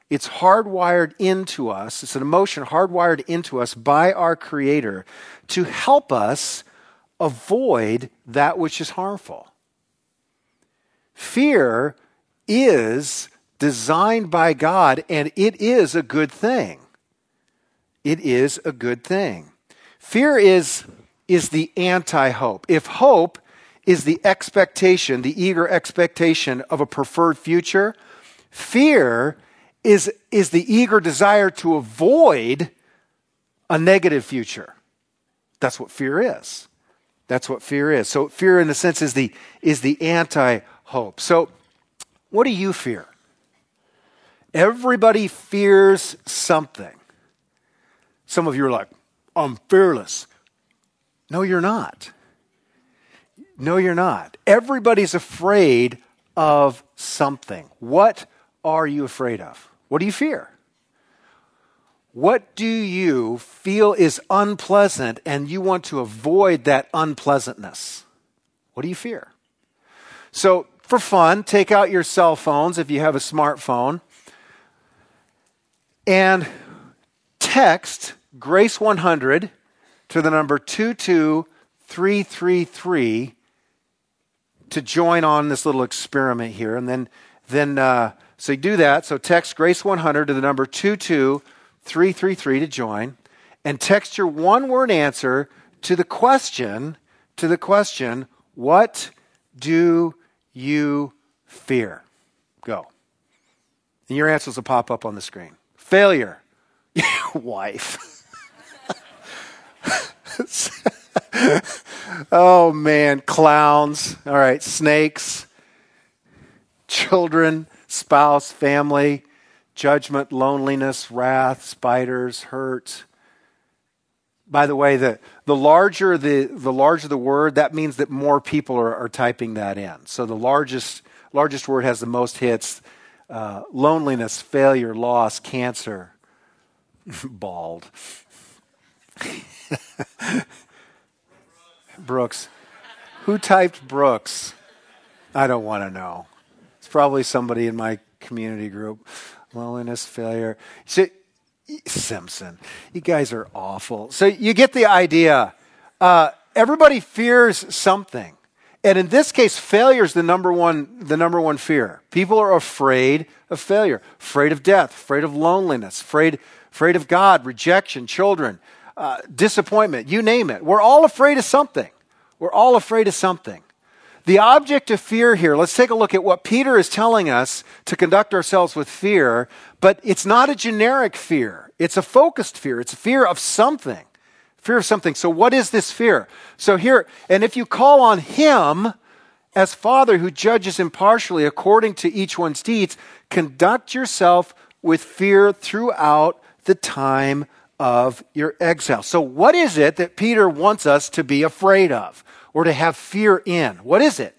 It's 0.08 0.28
hardwired 0.28 1.14
into 1.18 1.68
us. 1.68 2.02
It's 2.02 2.14
an 2.14 2.22
emotion 2.22 2.64
hardwired 2.64 3.24
into 3.26 3.60
us 3.60 3.74
by 3.74 4.12
our 4.12 4.36
creator 4.36 5.04
to 5.48 5.64
help 5.64 6.12
us 6.12 6.62
avoid 7.18 8.10
that 8.26 8.58
which 8.58 8.80
is 8.80 8.90
harmful. 8.90 9.48
Fear 11.14 11.96
is 12.46 13.28
designed 13.58 14.30
by 14.30 14.52
God 14.52 15.04
and 15.08 15.32
it 15.34 15.60
is 15.60 15.94
a 15.94 16.02
good 16.02 16.30
thing 16.30 16.80
it 18.06 18.20
is 18.20 18.60
a 18.64 18.70
good 18.70 19.02
thing. 19.02 19.50
Fear 19.98 20.38
is, 20.38 20.84
is 21.26 21.48
the 21.48 21.72
anti 21.76 22.30
hope. 22.30 22.64
If 22.68 22.86
hope 22.86 23.36
is 23.84 24.04
the 24.04 24.20
expectation, 24.24 25.22
the 25.22 25.42
eager 25.42 25.66
expectation 25.66 26.60
of 26.70 26.80
a 26.80 26.86
preferred 26.86 27.36
future, 27.36 27.96
fear 28.48 29.36
is, 29.86 30.12
is 30.32 30.50
the 30.50 30.74
eager 30.74 31.00
desire 31.00 31.48
to 31.50 31.76
avoid 31.76 32.70
a 33.70 33.78
negative 33.78 34.24
future. 34.24 34.74
That's 35.60 35.78
what 35.78 35.90
fear 35.90 36.20
is. 36.20 36.68
That's 37.28 37.48
what 37.48 37.62
fear 37.62 37.92
is. 37.92 38.08
So 38.08 38.28
fear 38.28 38.60
in 38.60 38.68
a 38.68 38.74
sense 38.74 39.00
is 39.00 39.14
the 39.14 39.32
is 39.62 39.80
the 39.80 40.00
anti-hope. 40.00 41.20
So 41.20 41.48
what 42.30 42.44
do 42.44 42.50
you 42.50 42.72
fear? 42.72 43.06
Everybody 44.52 45.28
fears 45.28 46.16
something. 46.26 46.94
Some 48.26 48.46
of 48.46 48.56
you 48.56 48.66
are 48.66 48.70
like, 48.70 48.88
I'm 49.34 49.56
fearless. 49.68 50.26
No, 51.30 51.42
you're 51.42 51.60
not. 51.60 52.10
No, 53.58 53.76
you're 53.76 53.94
not. 53.94 54.36
Everybody's 54.46 55.14
afraid 55.14 55.98
of 56.36 56.84
something. 56.94 57.70
What 57.80 58.26
are 58.64 58.86
you 58.86 59.04
afraid 59.04 59.40
of? 59.40 59.68
What 59.88 60.00
do 60.00 60.06
you 60.06 60.12
fear? 60.12 60.50
What 62.12 62.56
do 62.56 62.66
you 62.66 63.38
feel 63.38 63.92
is 63.92 64.20
unpleasant 64.30 65.20
and 65.26 65.48
you 65.48 65.60
want 65.60 65.84
to 65.84 66.00
avoid 66.00 66.64
that 66.64 66.88
unpleasantness? 66.94 68.04
What 68.72 68.82
do 68.82 68.88
you 68.88 68.94
fear? 68.94 69.28
So, 70.32 70.66
for 70.80 70.98
fun, 70.98 71.44
take 71.44 71.70
out 71.70 71.90
your 71.90 72.02
cell 72.02 72.36
phones 72.36 72.78
if 72.78 72.90
you 72.90 73.00
have 73.00 73.16
a 73.16 73.18
smartphone 73.18 74.00
and 76.06 76.46
text 77.38 78.14
Grace 78.38 78.80
100 78.80 79.50
to 80.08 80.22
the 80.22 80.30
number 80.30 80.58
22333 80.58 83.34
to 84.70 84.82
join 84.82 85.22
on 85.24 85.48
this 85.48 85.66
little 85.66 85.82
experiment 85.82 86.54
here. 86.54 86.76
And 86.76 86.88
then, 86.88 87.08
then 87.48 87.78
uh, 87.78 88.12
so 88.38 88.52
you 88.52 88.58
do 88.58 88.76
that. 88.76 89.04
So 89.06 89.18
text 89.18 89.56
Grace 89.56 89.84
100 89.84 90.26
to 90.26 90.34
the 90.34 90.40
number 90.40 90.66
22333 90.66 92.60
to 92.60 92.66
join. 92.66 93.16
And 93.64 93.80
text 93.80 94.18
your 94.18 94.26
one 94.26 94.68
word 94.68 94.90
answer 94.90 95.48
to 95.82 95.96
the 95.96 96.04
question, 96.04 96.96
to 97.36 97.48
the 97.48 97.58
question, 97.58 98.26
what 98.54 99.10
do 99.58 100.14
you 100.52 101.12
fear? 101.46 102.02
Go. 102.62 102.86
And 104.08 104.16
your 104.16 104.28
answers 104.28 104.56
will 104.56 104.62
pop 104.62 104.90
up 104.90 105.04
on 105.04 105.14
the 105.14 105.20
screen. 105.20 105.56
Failure. 105.76 106.42
Wife. 107.34 107.98
oh 112.32 112.72
man, 112.72 113.20
clowns. 113.20 114.16
All 114.26 114.34
right, 114.34 114.62
snakes, 114.62 115.46
children, 116.88 117.66
spouse, 117.96 118.52
family, 118.52 119.24
judgment, 119.74 120.32
loneliness, 120.32 121.10
wrath, 121.10 121.64
spiders, 121.64 122.44
hurt. 122.44 123.04
By 124.46 124.66
the 124.66 124.76
way, 124.76 124.96
the, 124.96 125.18
the 125.44 125.56
larger 125.56 126.16
the 126.16 126.44
the 126.44 126.72
larger 126.72 127.08
the 127.08 127.18
word, 127.18 127.56
that 127.56 127.74
means 127.74 127.96
that 127.96 128.10
more 128.10 128.40
people 128.40 128.76
are, 128.76 128.94
are 128.94 129.08
typing 129.08 129.54
that 129.54 129.76
in. 129.78 130.06
So 130.06 130.24
the 130.24 130.36
largest 130.36 131.02
largest 131.32 131.66
word 131.68 131.84
has 131.84 132.00
the 132.00 132.06
most 132.06 132.38
hits. 132.38 132.80
Uh, 133.28 133.62
loneliness, 133.72 134.40
failure, 134.40 134.94
loss, 134.94 135.40
cancer, 135.40 136.12
bald. 137.24 137.90
Brooks. 141.98 142.48
Who 143.24 143.38
typed 143.38 143.88
Brooks? 143.88 144.54
I 145.34 145.48
don't 145.48 145.64
want 145.64 145.82
to 145.82 145.90
know. 145.90 146.26
It's 146.86 146.92
probably 146.92 147.24
somebody 147.24 147.66
in 147.66 147.74
my 147.74 147.98
community 148.20 148.68
group. 148.68 149.08
Loneliness, 149.52 150.06
failure. 150.06 150.56
So, 150.84 151.08
Simpson, 151.84 152.60
you 152.92 153.00
guys 153.00 153.32
are 153.32 153.48
awful. 153.52 154.12
So 154.12 154.26
you 154.26 154.54
get 154.54 154.72
the 154.72 154.86
idea. 154.86 155.52
Uh, 156.00 156.30
everybody 156.54 157.00
fears 157.00 157.74
something. 157.74 158.36
And 158.84 158.96
in 158.96 159.08
this 159.08 159.32
case, 159.32 159.58
failure 159.58 160.04
is 160.04 160.12
the 160.12 160.22
number 160.22 160.52
one, 160.52 161.00
the 161.00 161.16
number 161.16 161.40
one 161.40 161.56
fear. 161.56 162.02
People 162.12 162.38
are 162.38 162.54
afraid 162.54 163.26
of 163.50 163.58
failure, 163.58 164.00
afraid 164.20 164.52
of 164.52 164.62
death, 164.62 164.92
afraid 164.92 165.24
of 165.24 165.34
loneliness, 165.34 166.00
afraid, 166.00 166.38
afraid 166.70 166.94
of 166.94 167.08
God, 167.08 167.44
rejection, 167.44 168.06
children, 168.06 168.60
uh, 168.96 169.22
disappointment, 169.34 170.06
you 170.06 170.22
name 170.22 170.50
it. 170.50 170.64
We're 170.64 170.80
all 170.80 171.04
afraid 171.04 171.36
of 171.36 171.44
something. 171.44 171.90
We're 172.38 172.52
all 172.52 172.76
afraid 172.76 173.08
of 173.08 173.14
something. 173.14 173.64
The 174.26 174.40
object 174.40 174.90
of 174.90 175.00
fear 175.00 175.36
here, 175.36 175.56
let's 175.56 175.76
take 175.76 175.90
a 175.90 175.94
look 175.94 176.12
at 176.12 176.24
what 176.24 176.42
Peter 176.42 176.76
is 176.76 176.88
telling 176.88 177.30
us 177.30 177.62
to 177.84 177.96
conduct 177.96 178.34
ourselves 178.34 178.74
with 178.74 178.88
fear, 178.88 179.48
but 179.80 180.00
it's 180.02 180.26
not 180.26 180.50
a 180.50 180.56
generic 180.56 181.14
fear. 181.14 181.70
It's 181.78 181.96
a 181.96 182.02
focused 182.02 182.58
fear. 182.58 182.80
It's 182.80 182.92
a 182.92 182.96
fear 182.96 183.24
of 183.24 183.38
something. 183.38 184.04
Fear 184.58 184.78
of 184.78 184.84
something. 184.84 185.14
So, 185.14 185.30
what 185.30 185.54
is 185.54 185.70
this 185.70 185.92
fear? 185.92 186.26
So, 186.56 186.76
here, 186.76 187.06
and 187.28 187.44
if 187.44 187.56
you 187.56 187.64
call 187.64 188.00
on 188.00 188.18
Him 188.18 188.94
as 189.54 189.74
Father 189.74 190.18
who 190.18 190.32
judges 190.32 190.80
impartially 190.80 191.44
according 191.44 191.94
to 191.94 192.12
each 192.12 192.36
one's 192.36 192.64
deeds, 192.64 192.96
conduct 193.30 193.94
yourself 193.94 194.56
with 194.82 195.04
fear 195.04 195.52
throughout 195.52 196.42
the 196.64 196.74
time 196.74 197.46
of 197.78 198.24
your 198.34 198.56
exile. 198.58 199.04
So, 199.04 199.20
what 199.20 199.54
is 199.54 199.78
it 199.78 199.94
that 199.96 200.16
Peter 200.16 200.48
wants 200.48 200.84
us 200.84 201.08
to 201.10 201.22
be 201.22 201.44
afraid 201.44 201.92
of 201.92 202.24
or 202.56 202.64
to 202.64 202.72
have 202.72 202.96
fear 202.96 203.42
in? 203.44 203.76
What 203.84 204.00
is 204.00 204.18
it? 204.18 204.34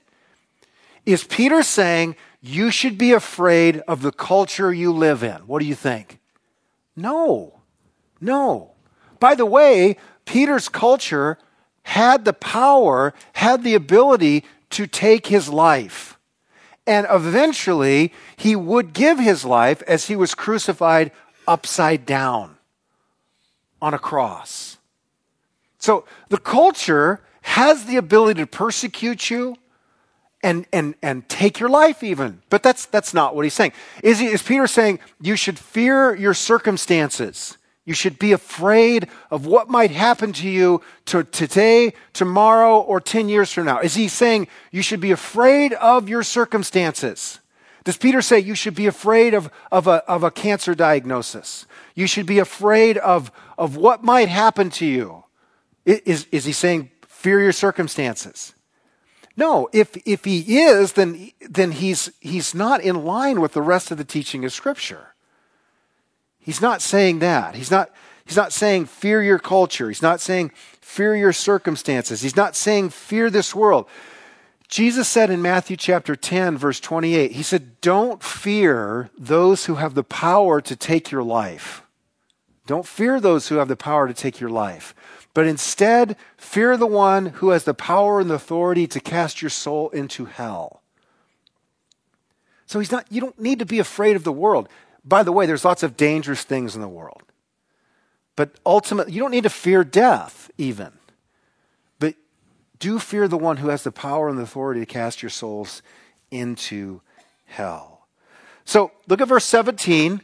Is 1.05 1.24
Peter 1.24 1.62
saying 1.62 2.15
you 2.41 2.71
should 2.71 2.97
be 2.97 3.12
afraid 3.13 3.83
of 3.88 4.01
the 4.01 4.12
culture 4.12 4.74
you 4.74 4.91
live 4.91 5.21
in? 5.21 5.45
What 5.45 5.59
do 5.59 5.67
you 5.67 5.75
think? 5.75 6.17
No. 6.95 7.59
No. 8.19 8.71
By 9.19 9.36
the 9.36 9.45
way, 9.45 9.97
Peter's 10.25 10.67
culture 10.67 11.38
had 11.83 12.25
the 12.25 12.33
power, 12.33 13.13
had 13.33 13.63
the 13.63 13.75
ability 13.75 14.43
to 14.71 14.88
take 14.88 15.27
his 15.27 15.47
life. 15.47 16.17
And 16.88 17.05
eventually, 17.12 18.12
he 18.36 18.55
would 18.55 18.93
give 18.93 19.19
his 19.19 19.45
life 19.45 19.83
as 19.83 20.07
he 20.07 20.15
was 20.15 20.33
crucified 20.33 21.12
upside 21.47 22.07
down 22.07 22.57
on 23.79 23.93
a 23.93 24.00
cross. 24.00 24.79
So 25.77 26.05
the 26.29 26.39
culture 26.39 27.21
has 27.47 27.85
the 27.85 27.95
ability 27.95 28.41
to 28.41 28.45
persecute 28.45 29.29
you 29.29 29.55
and, 30.43 30.65
and, 30.73 30.95
and 31.01 31.27
take 31.29 31.61
your 31.61 31.69
life 31.69 32.03
even. 32.03 32.41
But 32.49 32.61
that's, 32.61 32.85
that's 32.87 33.13
not 33.13 33.37
what 33.37 33.45
he's 33.45 33.53
saying. 33.53 33.71
Is, 34.03 34.19
he, 34.19 34.27
is 34.27 34.43
Peter 34.43 34.67
saying 34.67 34.99
you 35.21 35.37
should 35.37 35.57
fear 35.57 36.13
your 36.13 36.33
circumstances? 36.33 37.57
You 37.85 37.93
should 37.93 38.19
be 38.19 38.33
afraid 38.33 39.07
of 39.31 39.45
what 39.45 39.69
might 39.69 39.91
happen 39.91 40.33
to 40.33 40.49
you 40.49 40.81
to 41.05 41.23
today, 41.23 41.93
tomorrow, 42.11 42.81
or 42.81 42.99
10 42.99 43.29
years 43.29 43.53
from 43.53 43.63
now. 43.63 43.79
Is 43.79 43.95
he 43.95 44.09
saying 44.09 44.49
you 44.69 44.81
should 44.81 44.99
be 44.99 45.11
afraid 45.11 45.71
of 45.71 46.09
your 46.09 46.23
circumstances? 46.23 47.39
Does 47.85 47.95
Peter 47.95 48.21
say 48.21 48.39
you 48.39 48.55
should 48.55 48.75
be 48.75 48.87
afraid 48.87 49.33
of, 49.33 49.49
of, 49.71 49.87
a, 49.87 50.03
of 50.05 50.25
a 50.25 50.31
cancer 50.31 50.75
diagnosis? 50.75 51.65
You 51.95 52.07
should 52.07 52.25
be 52.25 52.39
afraid 52.39 52.97
of, 52.97 53.31
of 53.57 53.77
what 53.77 54.03
might 54.03 54.27
happen 54.27 54.69
to 54.71 54.85
you? 54.85 55.23
Is, 55.85 56.27
is 56.33 56.43
he 56.43 56.51
saying 56.51 56.91
your 57.29 57.51
circumstances? 57.51 58.53
No, 59.36 59.69
if, 59.72 59.96
if 60.05 60.25
he 60.25 60.57
is, 60.60 60.93
then, 60.93 61.31
then 61.41 61.72
he's, 61.72 62.12
he's 62.19 62.55
not 62.55 62.81
in 62.81 63.05
line 63.05 63.39
with 63.39 63.53
the 63.53 63.62
rest 63.62 63.91
of 63.91 63.98
the 63.98 64.03
teaching 64.03 64.43
of 64.43 64.51
Scripture. 64.51 65.13
He's 66.39 66.62
not 66.62 66.81
saying 66.81 67.19
that. 67.19 67.55
He's 67.55 67.69
not, 67.69 67.91
he's 68.25 68.38
not 68.38 68.51
saying 68.51 68.86
fear 68.86 69.22
your 69.22 69.38
culture. 69.38 69.89
He's 69.89 70.01
not 70.01 70.22
saying 70.22 70.51
fear 70.81 71.15
your 71.15 71.34
circumstances. 71.34 72.22
He's 72.22 72.36
not 72.36 72.55
saying 72.55 72.89
fear 72.89 73.29
this 73.29 73.53
world. 73.53 73.88
Jesus 74.67 75.07
said 75.07 75.29
in 75.29 75.41
Matthew 75.41 75.77
chapter 75.77 76.15
10, 76.15 76.57
verse 76.57 76.79
28, 76.79 77.34
He 77.34 77.43
said, 77.43 77.79
Don't 77.79 78.24
fear 78.24 79.10
those 79.17 79.65
who 79.65 79.75
have 79.75 79.93
the 79.93 80.03
power 80.03 80.60
to 80.62 80.75
take 80.75 81.12
your 81.12 81.24
life. 81.24 81.84
Don't 82.65 82.86
fear 82.86 83.19
those 83.19 83.48
who 83.48 83.55
have 83.55 83.69
the 83.69 83.77
power 83.77 84.07
to 84.07 84.13
take 84.13 84.39
your 84.39 84.50
life, 84.50 84.93
but 85.38 85.46
instead 85.46 86.17
fear 86.36 86.75
the 86.75 86.88
one 86.88 87.27
who 87.27 87.50
has 87.50 87.63
the 87.63 87.75
power 87.75 88.20
and 88.20 88.27
the 88.27 88.34
authority 88.34 88.88
to 88.88 89.00
cast 89.00 89.39
your 89.39 89.51
soul 89.51 89.91
into 89.91 90.25
hell. 90.25 90.82
So 92.65 92.79
he's 92.79 92.91
not, 92.91 93.06
you 93.12 93.22
don't 93.22 93.39
need 93.39 93.60
to 93.60 93.65
be 93.67 93.77
afraid 93.77 94.15
of 94.15 94.24
the 94.24 94.32
world. 94.32 94.67
By 95.06 95.22
the 95.22 95.32
way, 95.32 95.46
there's 95.46 95.63
lots 95.63 95.84
of 95.84 95.96
dangerous 95.96 96.41
things 96.41 96.74
in 96.74 96.82
the 96.82 96.88
world. 96.88 97.22
But 98.36 98.50
ultimately, 98.65 99.13
you 99.13 99.22
don't 99.22 99.29
need 99.29 99.44
to 99.44 99.51
fear 99.51 99.84
death, 99.84 100.50
even. 100.58 100.94
But 102.00 102.15
do 102.79 102.98
fear 102.98 103.27
the 103.27 103.38
one 103.38 103.58
who 103.58 103.70
has 103.70 103.84
the 103.84 103.91
power 103.91 104.29
and 104.29 104.39
the 104.39 104.44
authority 104.44 104.79
to 104.79 104.88
cast 104.88 105.22
your 105.22 105.29
souls 105.29 105.84
into 106.32 107.01
hell. 107.46 108.08
So 108.65 108.89
look 109.08 109.22
at 109.22 109.27
verse 109.27 109.46
17. 109.46 110.20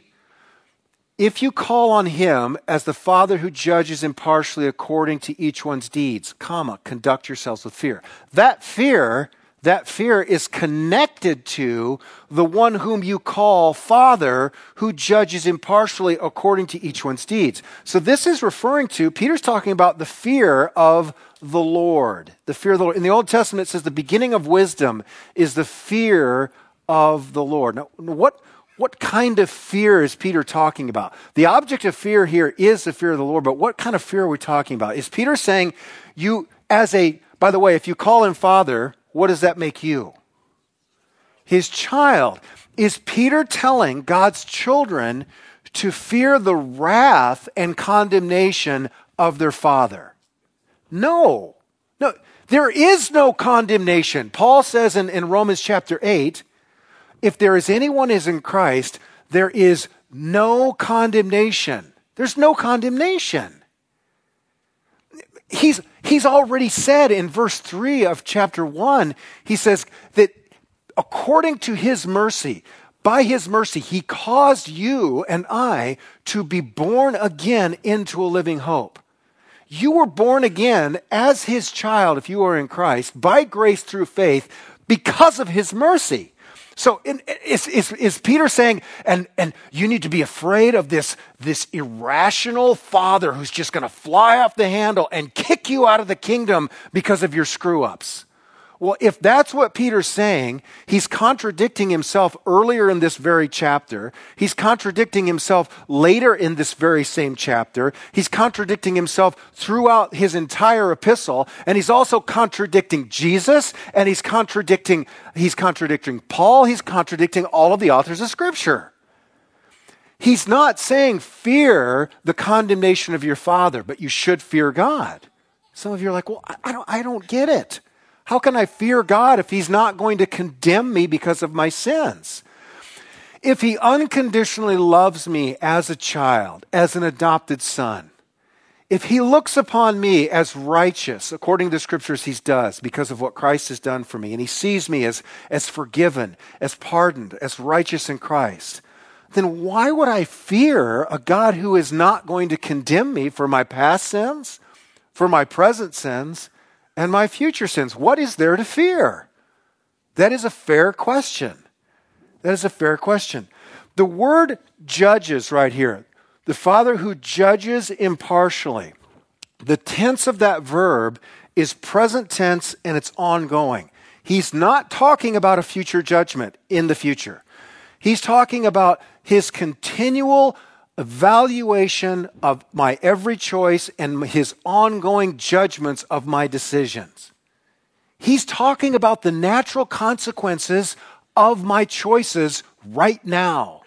If 1.16 1.42
you 1.42 1.52
call 1.52 1.92
on 1.92 2.06
him 2.06 2.58
as 2.66 2.84
the 2.84 2.92
Father 2.92 3.38
who 3.38 3.50
judges 3.50 4.02
impartially 4.02 4.66
according 4.66 5.20
to 5.20 5.40
each 5.40 5.64
one's 5.64 5.88
deeds, 5.88 6.32
comma, 6.32 6.80
conduct 6.82 7.28
yourselves 7.28 7.64
with 7.64 7.74
fear. 7.74 8.02
That 8.32 8.64
fear 8.64 9.30
that 9.64 9.88
fear 9.88 10.22
is 10.22 10.46
connected 10.46 11.46
to 11.46 11.98
the 12.30 12.44
one 12.44 12.76
whom 12.76 13.02
you 13.02 13.18
call 13.18 13.72
Father, 13.72 14.52
who 14.74 14.92
judges 14.92 15.46
impartially 15.46 16.18
according 16.20 16.66
to 16.66 16.82
each 16.84 17.04
one's 17.04 17.24
deeds. 17.24 17.62
So 17.82 17.98
this 17.98 18.26
is 18.26 18.42
referring 18.42 18.88
to, 18.88 19.10
Peter's 19.10 19.40
talking 19.40 19.72
about 19.72 19.98
the 19.98 20.04
fear 20.04 20.66
of 20.76 21.14
the 21.40 21.60
Lord. 21.60 22.32
The 22.46 22.54
fear 22.54 22.72
of 22.72 22.78
the 22.78 22.84
Lord. 22.84 22.96
In 22.96 23.02
the 23.02 23.10
Old 23.10 23.26
Testament, 23.26 23.68
it 23.68 23.70
says 23.70 23.82
the 23.82 23.90
beginning 23.90 24.34
of 24.34 24.46
wisdom 24.46 25.02
is 25.34 25.54
the 25.54 25.64
fear 25.64 26.50
of 26.86 27.32
the 27.32 27.44
Lord. 27.44 27.74
Now, 27.76 27.88
what, 27.96 28.40
what 28.76 28.98
kind 28.98 29.38
of 29.38 29.48
fear 29.48 30.02
is 30.02 30.16
Peter 30.16 30.42
talking 30.42 30.88
about? 30.88 31.14
The 31.34 31.46
object 31.46 31.84
of 31.84 31.94
fear 31.94 32.26
here 32.26 32.54
is 32.58 32.84
the 32.84 32.92
fear 32.92 33.12
of 33.12 33.18
the 33.18 33.24
Lord, 33.24 33.44
but 33.44 33.56
what 33.56 33.78
kind 33.78 33.94
of 33.94 34.02
fear 34.02 34.22
are 34.22 34.28
we 34.28 34.38
talking 34.38 34.74
about? 34.74 34.96
Is 34.96 35.08
Peter 35.08 35.36
saying 35.36 35.74
you, 36.14 36.48
as 36.68 36.94
a, 36.94 37.20
by 37.38 37.50
the 37.50 37.58
way, 37.58 37.74
if 37.74 37.86
you 37.86 37.94
call 37.94 38.24
him 38.24 38.34
Father, 38.34 38.94
what 39.12 39.28
does 39.28 39.40
that 39.42 39.58
make 39.58 39.82
you? 39.82 40.12
His 41.44 41.68
child. 41.68 42.40
Is 42.76 42.98
Peter 42.98 43.44
telling 43.44 44.02
God's 44.02 44.44
children 44.44 45.26
to 45.74 45.92
fear 45.92 46.38
the 46.38 46.56
wrath 46.56 47.48
and 47.56 47.76
condemnation 47.76 48.90
of 49.16 49.38
their 49.38 49.52
father? 49.52 50.14
No. 50.90 51.56
No. 52.00 52.14
There 52.48 52.70
is 52.70 53.12
no 53.12 53.32
condemnation. 53.32 54.30
Paul 54.30 54.64
says 54.64 54.96
in, 54.96 55.08
in 55.08 55.28
Romans 55.28 55.60
chapter 55.60 56.00
8 56.02 56.42
if 57.24 57.38
there 57.38 57.56
is 57.56 57.70
anyone 57.70 58.10
is 58.10 58.28
in 58.28 58.42
Christ, 58.42 58.98
there 59.30 59.48
is 59.48 59.88
no 60.12 60.74
condemnation. 60.74 61.94
There's 62.16 62.36
no 62.36 62.54
condemnation. 62.54 63.64
He's, 65.48 65.80
he's 66.02 66.26
already 66.26 66.68
said 66.68 67.10
in 67.10 67.30
verse 67.30 67.60
3 67.60 68.04
of 68.04 68.24
chapter 68.24 68.66
1, 68.66 69.14
he 69.42 69.56
says 69.56 69.86
that 70.12 70.34
according 70.98 71.60
to 71.60 71.72
his 71.72 72.06
mercy, 72.06 72.62
by 73.02 73.22
his 73.22 73.48
mercy, 73.48 73.80
he 73.80 74.02
caused 74.02 74.68
you 74.68 75.24
and 75.24 75.46
I 75.48 75.96
to 76.26 76.44
be 76.44 76.60
born 76.60 77.14
again 77.14 77.78
into 77.82 78.22
a 78.22 78.26
living 78.26 78.58
hope. 78.58 78.98
You 79.66 79.92
were 79.92 80.06
born 80.06 80.44
again 80.44 80.98
as 81.10 81.44
his 81.44 81.72
child, 81.72 82.18
if 82.18 82.28
you 82.28 82.42
are 82.42 82.58
in 82.58 82.68
Christ, 82.68 83.18
by 83.18 83.44
grace 83.44 83.82
through 83.82 84.06
faith, 84.06 84.46
because 84.86 85.40
of 85.40 85.48
his 85.48 85.72
mercy. 85.72 86.33
So 86.76 87.00
is, 87.04 87.68
is, 87.68 87.92
is 87.92 88.18
Peter 88.18 88.48
saying, 88.48 88.82
and, 89.04 89.26
and 89.38 89.52
you 89.70 89.86
need 89.86 90.02
to 90.02 90.08
be 90.08 90.22
afraid 90.22 90.74
of 90.74 90.88
this, 90.88 91.16
this 91.38 91.66
irrational 91.72 92.74
father 92.74 93.32
who's 93.32 93.50
just 93.50 93.72
going 93.72 93.82
to 93.82 93.88
fly 93.88 94.38
off 94.38 94.56
the 94.56 94.68
handle 94.68 95.08
and 95.12 95.32
kick 95.34 95.70
you 95.70 95.86
out 95.86 96.00
of 96.00 96.08
the 96.08 96.16
kingdom 96.16 96.68
because 96.92 97.22
of 97.22 97.34
your 97.34 97.44
screw 97.44 97.84
ups? 97.84 98.24
Well, 98.80 98.96
if 99.00 99.20
that's 99.20 99.54
what 99.54 99.72
Peter's 99.72 100.08
saying, 100.08 100.62
he's 100.86 101.06
contradicting 101.06 101.90
himself 101.90 102.36
earlier 102.44 102.90
in 102.90 102.98
this 102.98 103.16
very 103.16 103.48
chapter. 103.48 104.12
He's 104.34 104.52
contradicting 104.52 105.26
himself 105.26 105.84
later 105.88 106.34
in 106.34 106.56
this 106.56 106.74
very 106.74 107.04
same 107.04 107.36
chapter. 107.36 107.92
He's 108.12 108.28
contradicting 108.28 108.96
himself 108.96 109.36
throughout 109.52 110.14
his 110.14 110.34
entire 110.34 110.90
epistle. 110.90 111.48
And 111.66 111.76
he's 111.76 111.90
also 111.90 112.20
contradicting 112.20 113.08
Jesus 113.08 113.72
and 113.94 114.08
he's 114.08 114.22
contradicting, 114.22 115.06
he's 115.36 115.54
contradicting 115.54 116.20
Paul. 116.20 116.64
He's 116.64 116.82
contradicting 116.82 117.44
all 117.46 117.72
of 117.72 117.80
the 117.80 117.90
authors 117.90 118.20
of 118.20 118.28
scripture. 118.28 118.92
He's 120.18 120.48
not 120.48 120.80
saying 120.80 121.20
fear 121.20 122.08
the 122.24 122.34
condemnation 122.34 123.14
of 123.14 123.22
your 123.22 123.36
father, 123.36 123.82
but 123.82 124.00
you 124.00 124.08
should 124.08 124.42
fear 124.42 124.72
God. 124.72 125.28
Some 125.72 125.92
of 125.92 126.00
you 126.00 126.08
are 126.08 126.12
like, 126.12 126.28
well, 126.28 126.42
I 126.62 126.72
don't, 126.72 126.88
I 126.88 127.02
don't 127.02 127.26
get 127.26 127.48
it. 127.48 127.80
How 128.24 128.38
can 128.38 128.56
I 128.56 128.66
fear 128.66 129.02
God 129.02 129.38
if 129.38 129.50
He's 129.50 129.68
not 129.68 129.96
going 129.96 130.18
to 130.18 130.26
condemn 130.26 130.92
me 130.92 131.06
because 131.06 131.42
of 131.42 131.54
my 131.54 131.68
sins? 131.68 132.42
If 133.42 133.60
He 133.60 133.76
unconditionally 133.78 134.76
loves 134.76 135.28
me 135.28 135.56
as 135.60 135.90
a 135.90 135.96
child, 135.96 136.66
as 136.72 136.96
an 136.96 137.02
adopted 137.02 137.60
son, 137.60 138.10
if 138.90 139.04
he 139.04 139.20
looks 139.20 139.56
upon 139.56 139.98
me 139.98 140.28
as 140.28 140.54
righteous, 140.54 141.32
according 141.32 141.68
to 141.68 141.76
the 141.76 141.80
scriptures, 141.80 142.24
he 142.24 142.34
does 142.44 142.80
because 142.80 143.10
of 143.10 143.20
what 143.20 143.34
Christ 143.34 143.70
has 143.70 143.80
done 143.80 144.04
for 144.04 144.18
me, 144.18 144.32
and 144.32 144.40
he 144.40 144.46
sees 144.46 144.88
me 144.88 145.04
as, 145.04 145.22
as 145.50 145.68
forgiven, 145.68 146.36
as 146.60 146.74
pardoned, 146.74 147.34
as 147.40 147.58
righteous 147.58 148.10
in 148.10 148.18
Christ, 148.18 148.82
then 149.32 149.62
why 149.62 149.90
would 149.90 150.08
I 150.08 150.24
fear 150.24 151.04
a 151.10 151.18
God 151.18 151.54
who 151.54 151.74
is 151.74 151.92
not 151.92 152.26
going 152.26 152.48
to 152.50 152.56
condemn 152.56 153.12
me 153.12 153.30
for 153.30 153.48
my 153.48 153.64
past 153.64 154.06
sins, 154.06 154.60
for 155.12 155.28
my 155.28 155.44
present 155.44 155.94
sins, 155.94 156.50
and 156.96 157.10
my 157.10 157.26
future 157.26 157.66
sins? 157.66 157.96
What 157.96 158.18
is 158.18 158.36
there 158.36 158.56
to 158.56 158.64
fear? 158.64 159.28
That 160.14 160.32
is 160.32 160.44
a 160.44 160.50
fair 160.50 160.92
question. 160.92 161.64
That 162.42 162.52
is 162.52 162.64
a 162.64 162.70
fair 162.70 162.96
question. 162.96 163.48
The 163.96 164.04
word 164.04 164.58
judges 164.84 165.50
right 165.50 165.72
here, 165.72 166.06
the 166.46 166.54
Father 166.54 166.96
who 166.96 167.14
judges 167.14 167.90
impartially. 167.90 168.92
The 169.58 169.76
tense 169.76 170.26
of 170.26 170.38
that 170.40 170.62
verb 170.62 171.20
is 171.56 171.72
present 171.72 172.30
tense 172.30 172.74
and 172.84 172.96
it's 172.96 173.12
ongoing. 173.16 173.90
He's 174.22 174.52
not 174.52 174.90
talking 174.90 175.36
about 175.36 175.58
a 175.58 175.62
future 175.62 176.02
judgment 176.02 176.56
in 176.68 176.86
the 176.86 176.94
future. 176.94 177.44
He's 177.98 178.20
talking 178.20 178.66
about 178.66 179.00
his 179.22 179.50
continual 179.50 180.56
evaluation 180.96 182.28
of 182.42 182.64
my 182.72 182.98
every 183.02 183.36
choice 183.36 183.90
and 183.98 184.24
his 184.24 184.54
ongoing 184.64 185.36
judgments 185.36 186.04
of 186.04 186.26
my 186.26 186.46
decisions. 186.46 187.32
He's 188.18 188.44
talking 188.44 188.94
about 188.94 189.22
the 189.22 189.32
natural 189.32 189.86
consequences 189.86 190.96
of 191.36 191.64
my 191.64 191.84
choices 191.84 192.62
right 192.86 193.24
now. 193.24 193.82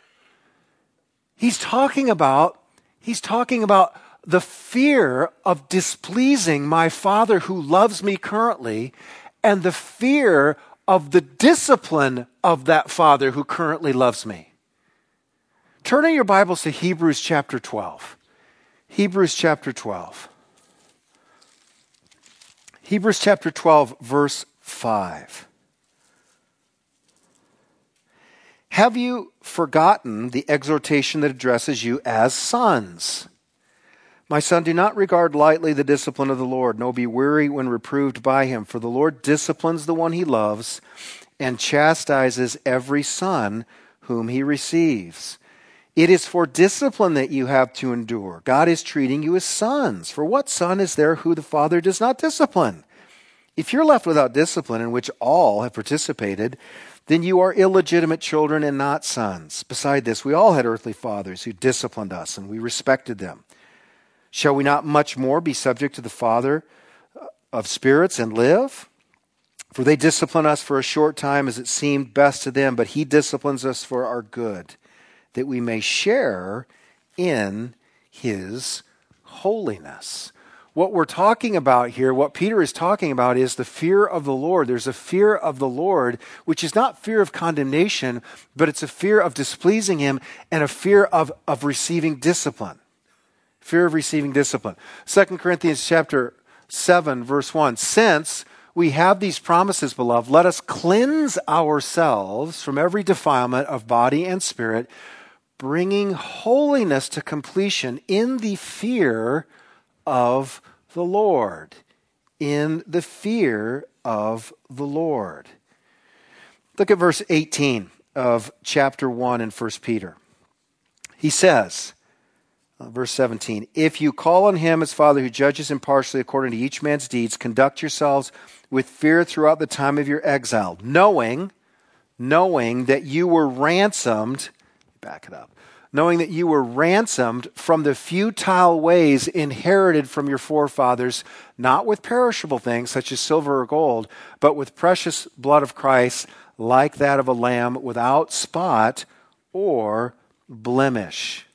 He's 1.35 1.57
talking 1.57 2.09
about, 2.09 2.59
he's 2.99 3.21
talking 3.21 3.63
about 3.63 3.99
the 4.25 4.41
fear 4.41 5.29
of 5.45 5.69
displeasing 5.69 6.67
my 6.67 6.89
Father 6.89 7.39
who 7.39 7.61
loves 7.61 8.03
me 8.03 8.17
currently 8.17 8.93
and 9.43 9.63
the 9.63 9.71
fear 9.71 10.57
of 10.87 11.11
the 11.11 11.21
discipline 11.21 12.27
of 12.43 12.65
that 12.65 12.89
Father 12.89 13.31
who 13.31 13.43
currently 13.43 13.93
loves 13.93 14.25
me. 14.25 14.46
Turn 15.87 16.03
in 16.03 16.13
your 16.13 16.25
Bibles 16.25 16.63
to 16.63 16.69
Hebrews 16.69 17.21
chapter 17.21 17.59
12. 17.59 18.17
Hebrews 18.89 19.33
chapter 19.33 19.71
12. 19.71 20.27
Hebrews 22.81 23.19
chapter 23.19 23.49
12, 23.49 23.95
verse 24.01 24.45
5. 24.59 25.47
Have 28.71 28.97
you 28.97 29.31
forgotten 29.41 30.31
the 30.31 30.43
exhortation 30.49 31.21
that 31.21 31.31
addresses 31.31 31.85
you 31.85 32.01
as 32.03 32.33
sons? 32.33 33.29
My 34.27 34.41
son, 34.41 34.63
do 34.63 34.73
not 34.73 34.93
regard 34.93 35.35
lightly 35.35 35.71
the 35.71 35.85
discipline 35.85 36.29
of 36.29 36.37
the 36.37 36.43
Lord, 36.43 36.77
nor 36.77 36.91
be 36.91 37.07
weary 37.07 37.47
when 37.47 37.69
reproved 37.69 38.21
by 38.21 38.45
him, 38.45 38.65
for 38.65 38.79
the 38.79 38.89
Lord 38.89 39.21
disciplines 39.21 39.85
the 39.85 39.95
one 39.95 40.11
he 40.11 40.25
loves 40.25 40.81
and 41.39 41.57
chastises 41.57 42.57
every 42.65 43.03
son 43.03 43.65
whom 44.01 44.27
he 44.27 44.43
receives. 44.43 45.37
It 45.97 46.11
is 46.11 46.27
for 46.27 46.45
discipline 46.45 47.15
that 47.15 47.31
you 47.31 47.47
have 47.47 47.73
to 47.73 47.91
endure. 47.91 48.43
God 48.45 48.69
is 48.69 48.83
treating 48.83 49.23
you 49.23 49.35
as 49.35 49.43
sons. 49.43 50.11
For 50.11 50.23
what 50.23 50.47
son 50.47 50.79
is 50.79 50.93
there 50.93 51.15
who 51.15 51.33
the 51.33 51.41
father 51.41 51.81
does 51.81 51.99
not 51.99 52.19
discipline? 52.19 52.83
If 53.55 53.73
you're 53.73 53.83
left 53.83 54.05
without 54.05 54.31
discipline, 54.31 54.79
in 54.79 54.91
which 54.91 55.09
all 55.19 55.63
have 55.63 55.73
participated, 55.73 56.55
then 57.07 57.23
you 57.23 57.39
are 57.39 57.51
illegitimate 57.51 58.21
children 58.21 58.63
and 58.63 58.77
not 58.77 59.05
sons. 59.05 59.63
Beside 59.63 60.05
this, 60.05 60.23
we 60.23 60.35
all 60.35 60.53
had 60.53 60.67
earthly 60.67 60.93
fathers 60.93 61.41
who 61.41 61.51
disciplined 61.51 62.13
us, 62.13 62.37
and 62.37 62.47
we 62.47 62.59
respected 62.59 63.17
them. 63.17 63.43
Shall 64.29 64.53
we 64.53 64.63
not 64.63 64.85
much 64.85 65.17
more 65.17 65.41
be 65.41 65.53
subject 65.53 65.95
to 65.95 66.01
the 66.01 66.11
Father 66.11 66.63
uh, 67.19 67.25
of 67.51 67.65
spirits 67.65 68.19
and 68.19 68.37
live? 68.37 68.87
For 69.73 69.83
they 69.83 69.95
discipline 69.95 70.45
us 70.45 70.61
for 70.61 70.77
a 70.77 70.83
short 70.83 71.17
time 71.17 71.47
as 71.47 71.57
it 71.57 71.67
seemed 71.67 72.13
best 72.13 72.43
to 72.43 72.51
them, 72.51 72.75
but 72.75 72.89
He 72.89 73.03
disciplines 73.03 73.65
us 73.65 73.83
for 73.83 74.05
our 74.05 74.21
good, 74.21 74.75
that 75.37 75.47
we 75.47 75.61
may 75.61 75.79
share 75.79 76.65
in 77.15 77.75
His 78.09 78.81
holiness 79.23 80.31
what 80.73 80.91
we're 80.91 81.05
talking 81.05 81.55
about 81.55 81.89
here, 81.91 82.13
what 82.13 82.35
Peter 82.35 82.61
is 82.61 82.71
talking 82.71 83.11
about, 83.11 83.35
is 83.35 83.55
the 83.55 83.65
fear 83.65 84.05
of 84.05 84.25
the 84.25 84.33
Lord. 84.33 84.67
There's 84.67 84.85
a 84.85 84.93
fear 84.93 85.35
of 85.35 85.57
the 85.57 85.67
Lord, 85.67 86.19
which 86.45 86.63
is 86.63 86.75
not 86.75 86.99
fear 86.99 87.21
of 87.21 87.31
condemnation, 87.31 88.21
but 88.55 88.69
it's 88.69 88.83
a 88.83 88.87
fear 88.87 89.19
of 89.19 89.33
displeasing 89.33 89.97
Him 89.99 90.19
and 90.51 90.63
a 90.63 90.67
fear 90.67 91.05
of, 91.05 91.31
of 91.47 91.63
receiving 91.63 92.17
discipline. 92.17 92.79
Fear 93.59 93.87
of 93.87 93.93
receiving 93.93 94.33
discipline. 94.33 94.75
2 95.05 95.25
Corinthians 95.37 95.83
chapter 95.85 96.33
7, 96.67 97.23
verse 97.23 97.53
1. 97.53 97.77
Since 97.77 98.45
we 98.75 98.91
have 98.91 99.19
these 99.19 99.39
promises, 99.39 99.95
beloved, 99.95 100.29
let 100.29 100.45
us 100.45 100.61
cleanse 100.61 101.39
ourselves 101.47 102.61
from 102.61 102.77
every 102.77 103.01
defilement 103.01 103.67
of 103.67 103.87
body 103.87 104.25
and 104.25 104.43
spirit, 104.43 104.87
bringing 105.57 106.13
holiness 106.13 107.09
to 107.09 107.21
completion 107.21 107.99
in 108.07 108.37
the 108.37 108.55
fear 108.55 109.47
of 110.05 110.61
the 110.93 111.03
Lord, 111.03 111.75
in 112.39 112.83
the 112.87 113.01
fear 113.01 113.85
of 114.05 114.53
the 114.69 114.85
Lord. 114.85 115.49
Look 116.77 116.91
at 116.91 116.97
verse 116.97 117.21
18 117.29 117.89
of 118.15 118.51
chapter 118.63 119.09
1 119.09 119.41
in 119.41 119.49
1 119.49 119.69
Peter. 119.81 120.15
He 121.17 121.29
says, 121.29 121.93
uh, 122.79 122.89
verse 122.89 123.11
17, 123.11 123.67
If 123.73 123.99
you 123.99 124.13
call 124.13 124.45
on 124.45 124.57
him 124.57 124.83
as 124.83 124.93
Father 124.93 125.21
who 125.21 125.29
judges 125.29 125.71
impartially 125.71 126.21
according 126.21 126.51
to 126.51 126.57
each 126.57 126.83
man's 126.83 127.07
deeds, 127.07 127.35
conduct 127.35 127.81
yourselves 127.81 128.31
with 128.69 128.87
fear 128.87 129.23
throughout 129.23 129.57
the 129.59 129.67
time 129.67 129.97
of 129.97 130.07
your 130.07 130.21
exile, 130.27 130.77
knowing, 130.83 131.51
knowing 132.19 132.85
that 132.85 133.03
you 133.03 133.27
were 133.27 133.47
ransomed. 133.47 134.49
Back 135.07 135.27
it 135.27 135.33
up 135.33 135.49
knowing 135.93 136.17
that 136.19 136.29
you 136.29 136.45
were 136.45 136.63
ransomed 136.63 137.47
from 137.55 137.83
the 137.83 137.95
futile 137.95 138.79
ways 138.79 139.27
inherited 139.27 140.09
from 140.09 140.27
your 140.27 140.37
forefathers, 140.37 141.23
not 141.57 141.85
with 141.85 142.01
perishable 142.01 142.59
things 142.59 142.91
such 142.91 143.11
as 143.11 143.19
silver 143.19 143.61
or 143.61 143.65
gold, 143.65 144.07
but 144.39 144.55
with 144.55 144.75
precious 144.75 145.27
blood 145.37 145.63
of 145.63 145.75
Christ, 145.75 146.27
like 146.57 146.97
that 146.97 147.19
of 147.19 147.27
a 147.27 147.33
lamb 147.33 147.81
without 147.81 148.33
spot 148.33 149.05
or 149.53 150.13
blemish. 150.49 151.45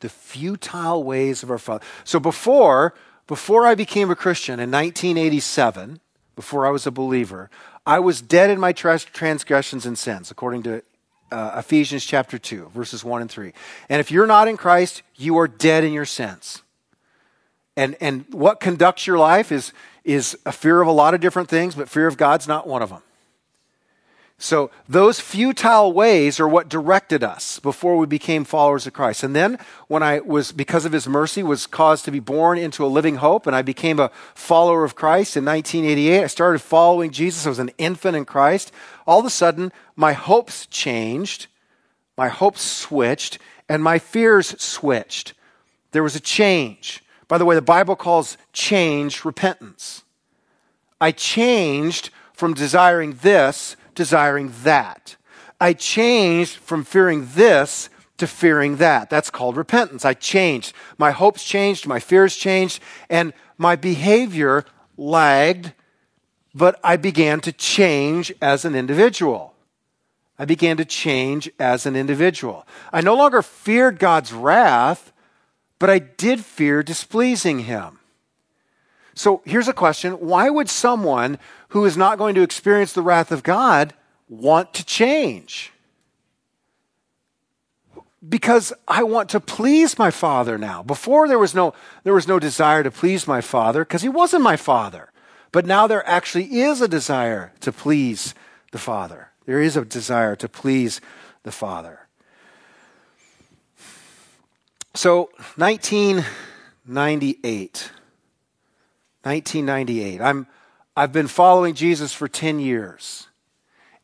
The 0.00 0.08
futile 0.08 1.04
ways 1.04 1.42
of 1.42 1.50
our 1.50 1.58
father. 1.58 1.84
So 2.04 2.18
before, 2.18 2.94
before 3.26 3.66
I 3.66 3.74
became 3.74 4.10
a 4.10 4.16
Christian 4.16 4.54
in 4.54 4.70
1987, 4.70 6.00
before 6.34 6.66
I 6.66 6.70
was 6.70 6.86
a 6.86 6.92
believer, 6.92 7.50
I 7.84 7.98
was 7.98 8.22
dead 8.22 8.50
in 8.50 8.60
my 8.60 8.72
transgressions 8.72 9.84
and 9.84 9.98
sins, 9.98 10.30
according 10.30 10.62
to 10.64 10.82
uh, 11.30 11.56
Ephesians 11.58 12.04
chapter 12.04 12.38
2, 12.38 12.70
verses 12.74 13.04
1 13.04 13.20
and 13.20 13.30
3. 13.30 13.52
And 13.88 14.00
if 14.00 14.10
you're 14.10 14.26
not 14.26 14.48
in 14.48 14.56
Christ, 14.56 15.02
you 15.16 15.38
are 15.38 15.48
dead 15.48 15.84
in 15.84 15.92
your 15.92 16.04
sins. 16.04 16.62
And, 17.76 17.96
and 18.00 18.24
what 18.32 18.60
conducts 18.60 19.06
your 19.06 19.18
life 19.18 19.52
is, 19.52 19.72
is 20.04 20.36
a 20.44 20.52
fear 20.52 20.80
of 20.80 20.88
a 20.88 20.92
lot 20.92 21.14
of 21.14 21.20
different 21.20 21.48
things, 21.48 21.74
but 21.74 21.88
fear 21.88 22.06
of 22.06 22.16
God's 22.16 22.48
not 22.48 22.66
one 22.66 22.82
of 22.82 22.90
them. 22.90 23.02
So 24.40 24.70
those 24.88 25.18
futile 25.18 25.92
ways 25.92 26.38
are 26.38 26.46
what 26.46 26.68
directed 26.68 27.24
us 27.24 27.58
before 27.58 27.96
we 27.96 28.06
became 28.06 28.44
followers 28.44 28.86
of 28.86 28.92
Christ. 28.92 29.24
And 29.24 29.34
then 29.34 29.58
when 29.88 30.04
I 30.04 30.20
was, 30.20 30.52
because 30.52 30.84
of 30.84 30.92
his 30.92 31.08
mercy, 31.08 31.42
was 31.42 31.66
caused 31.66 32.04
to 32.04 32.12
be 32.12 32.20
born 32.20 32.56
into 32.56 32.84
a 32.84 32.86
living 32.86 33.16
hope 33.16 33.48
and 33.48 33.56
I 33.56 33.62
became 33.62 33.98
a 33.98 34.12
follower 34.36 34.84
of 34.84 34.94
Christ 34.94 35.36
in 35.36 35.44
1988, 35.44 36.22
I 36.22 36.26
started 36.28 36.60
following 36.60 37.10
Jesus. 37.10 37.46
I 37.46 37.48
was 37.48 37.58
an 37.58 37.72
infant 37.78 38.16
in 38.16 38.24
Christ. 38.24 38.70
All 39.08 39.18
of 39.18 39.26
a 39.26 39.30
sudden, 39.30 39.72
my 39.96 40.12
hopes 40.12 40.66
changed, 40.66 41.48
my 42.16 42.28
hopes 42.28 42.62
switched, 42.62 43.38
and 43.68 43.82
my 43.82 43.98
fears 43.98 44.60
switched. 44.62 45.34
There 45.90 46.04
was 46.04 46.14
a 46.14 46.20
change. 46.20 47.02
By 47.26 47.38
the 47.38 47.44
way, 47.44 47.56
the 47.56 47.62
Bible 47.62 47.96
calls 47.96 48.38
change 48.52 49.24
repentance. 49.24 50.04
I 51.00 51.10
changed 51.10 52.10
from 52.32 52.54
desiring 52.54 53.18
this 53.22 53.76
desiring 53.98 54.54
that. 54.62 55.16
I 55.60 55.74
changed 55.74 56.56
from 56.56 56.84
fearing 56.84 57.28
this 57.34 57.90
to 58.18 58.26
fearing 58.28 58.76
that. 58.76 59.10
That's 59.10 59.28
called 59.28 59.56
repentance. 59.56 60.04
I 60.04 60.14
changed. 60.14 60.72
My 60.96 61.10
hopes 61.10 61.42
changed, 61.44 61.86
my 61.86 61.98
fears 61.98 62.36
changed, 62.36 62.80
and 63.10 63.32
my 63.58 63.74
behavior 63.74 64.64
lagged, 64.96 65.72
but 66.54 66.78
I 66.82 66.96
began 66.96 67.40
to 67.40 67.52
change 67.52 68.32
as 68.40 68.64
an 68.64 68.76
individual. 68.76 69.54
I 70.38 70.44
began 70.44 70.76
to 70.76 70.84
change 70.84 71.50
as 71.58 71.84
an 71.84 71.96
individual. 71.96 72.66
I 72.92 73.00
no 73.00 73.16
longer 73.16 73.42
feared 73.42 73.98
God's 73.98 74.32
wrath, 74.32 75.12
but 75.80 75.90
I 75.90 75.98
did 75.98 76.44
fear 76.44 76.84
displeasing 76.84 77.60
Him. 77.60 77.97
So 79.18 79.42
here's 79.44 79.66
a 79.66 79.72
question 79.72 80.12
Why 80.14 80.48
would 80.48 80.70
someone 80.70 81.40
who 81.70 81.84
is 81.84 81.96
not 81.96 82.18
going 82.18 82.36
to 82.36 82.42
experience 82.42 82.92
the 82.92 83.02
wrath 83.02 83.32
of 83.32 83.42
God 83.42 83.94
want 84.28 84.72
to 84.74 84.84
change? 84.84 85.72
because 88.28 88.72
I 88.88 89.04
want 89.04 89.28
to 89.30 89.38
please 89.40 89.96
my 89.96 90.10
father 90.10 90.58
now. 90.58 90.82
Before 90.82 91.28
there 91.28 91.38
was 91.38 91.54
no 91.54 91.72
there 92.02 92.14
was 92.14 92.26
no 92.26 92.40
desire 92.40 92.82
to 92.82 92.90
please 92.90 93.28
my 93.28 93.40
father 93.40 93.84
because 93.84 94.02
he 94.02 94.08
wasn't 94.08 94.42
my 94.42 94.56
father. 94.56 95.12
But 95.52 95.66
now 95.66 95.86
there 95.86 96.04
actually 96.06 96.60
is 96.60 96.80
a 96.80 96.88
desire 96.88 97.52
to 97.60 97.70
please 97.72 98.34
the 98.72 98.78
father. 98.78 99.30
There 99.46 99.62
is 99.62 99.76
a 99.76 99.84
desire 99.84 100.34
to 100.36 100.48
please 100.48 101.00
the 101.44 101.52
father. 101.52 102.08
So 104.94 105.30
1998 105.56 107.90
1998. 109.28 110.22
I'm 110.22 110.46
I've 110.98 111.12
been 111.12 111.28
following 111.28 111.74
Jesus 111.74 112.12
for 112.12 112.26
10 112.26 112.58
years. 112.58 113.28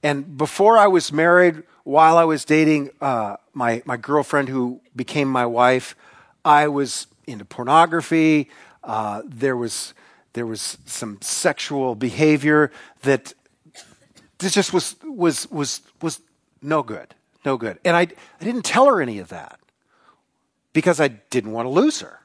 And 0.04 0.36
before 0.38 0.78
I 0.78 0.86
was 0.86 1.12
married, 1.12 1.64
while 1.82 2.18
I 2.18 2.24
was 2.24 2.44
dating 2.44 2.90
uh, 3.00 3.36
my, 3.52 3.82
my 3.84 3.96
girlfriend 3.96 4.48
who 4.48 4.80
became 4.94 5.26
my 5.26 5.44
wife, 5.44 5.96
I 6.44 6.68
was 6.68 7.08
into 7.26 7.44
pornography. 7.44 8.48
Uh, 8.84 9.22
there, 9.26 9.56
was, 9.56 9.92
there 10.34 10.46
was 10.46 10.78
some 10.86 11.18
sexual 11.20 11.96
behavior 11.96 12.70
that 13.02 13.32
this 14.38 14.52
just 14.52 14.72
was, 14.72 14.94
was, 15.02 15.50
was, 15.50 15.80
was 16.00 16.20
no 16.62 16.84
good. 16.84 17.12
No 17.44 17.56
good. 17.56 17.80
And 17.84 17.96
I, 17.96 18.02
I 18.02 18.44
didn't 18.44 18.64
tell 18.64 18.86
her 18.86 19.02
any 19.02 19.18
of 19.18 19.30
that 19.30 19.58
because 20.72 21.00
I 21.00 21.08
didn't 21.08 21.50
want 21.50 21.66
to 21.66 21.70
lose 21.70 22.02
her, 22.02 22.20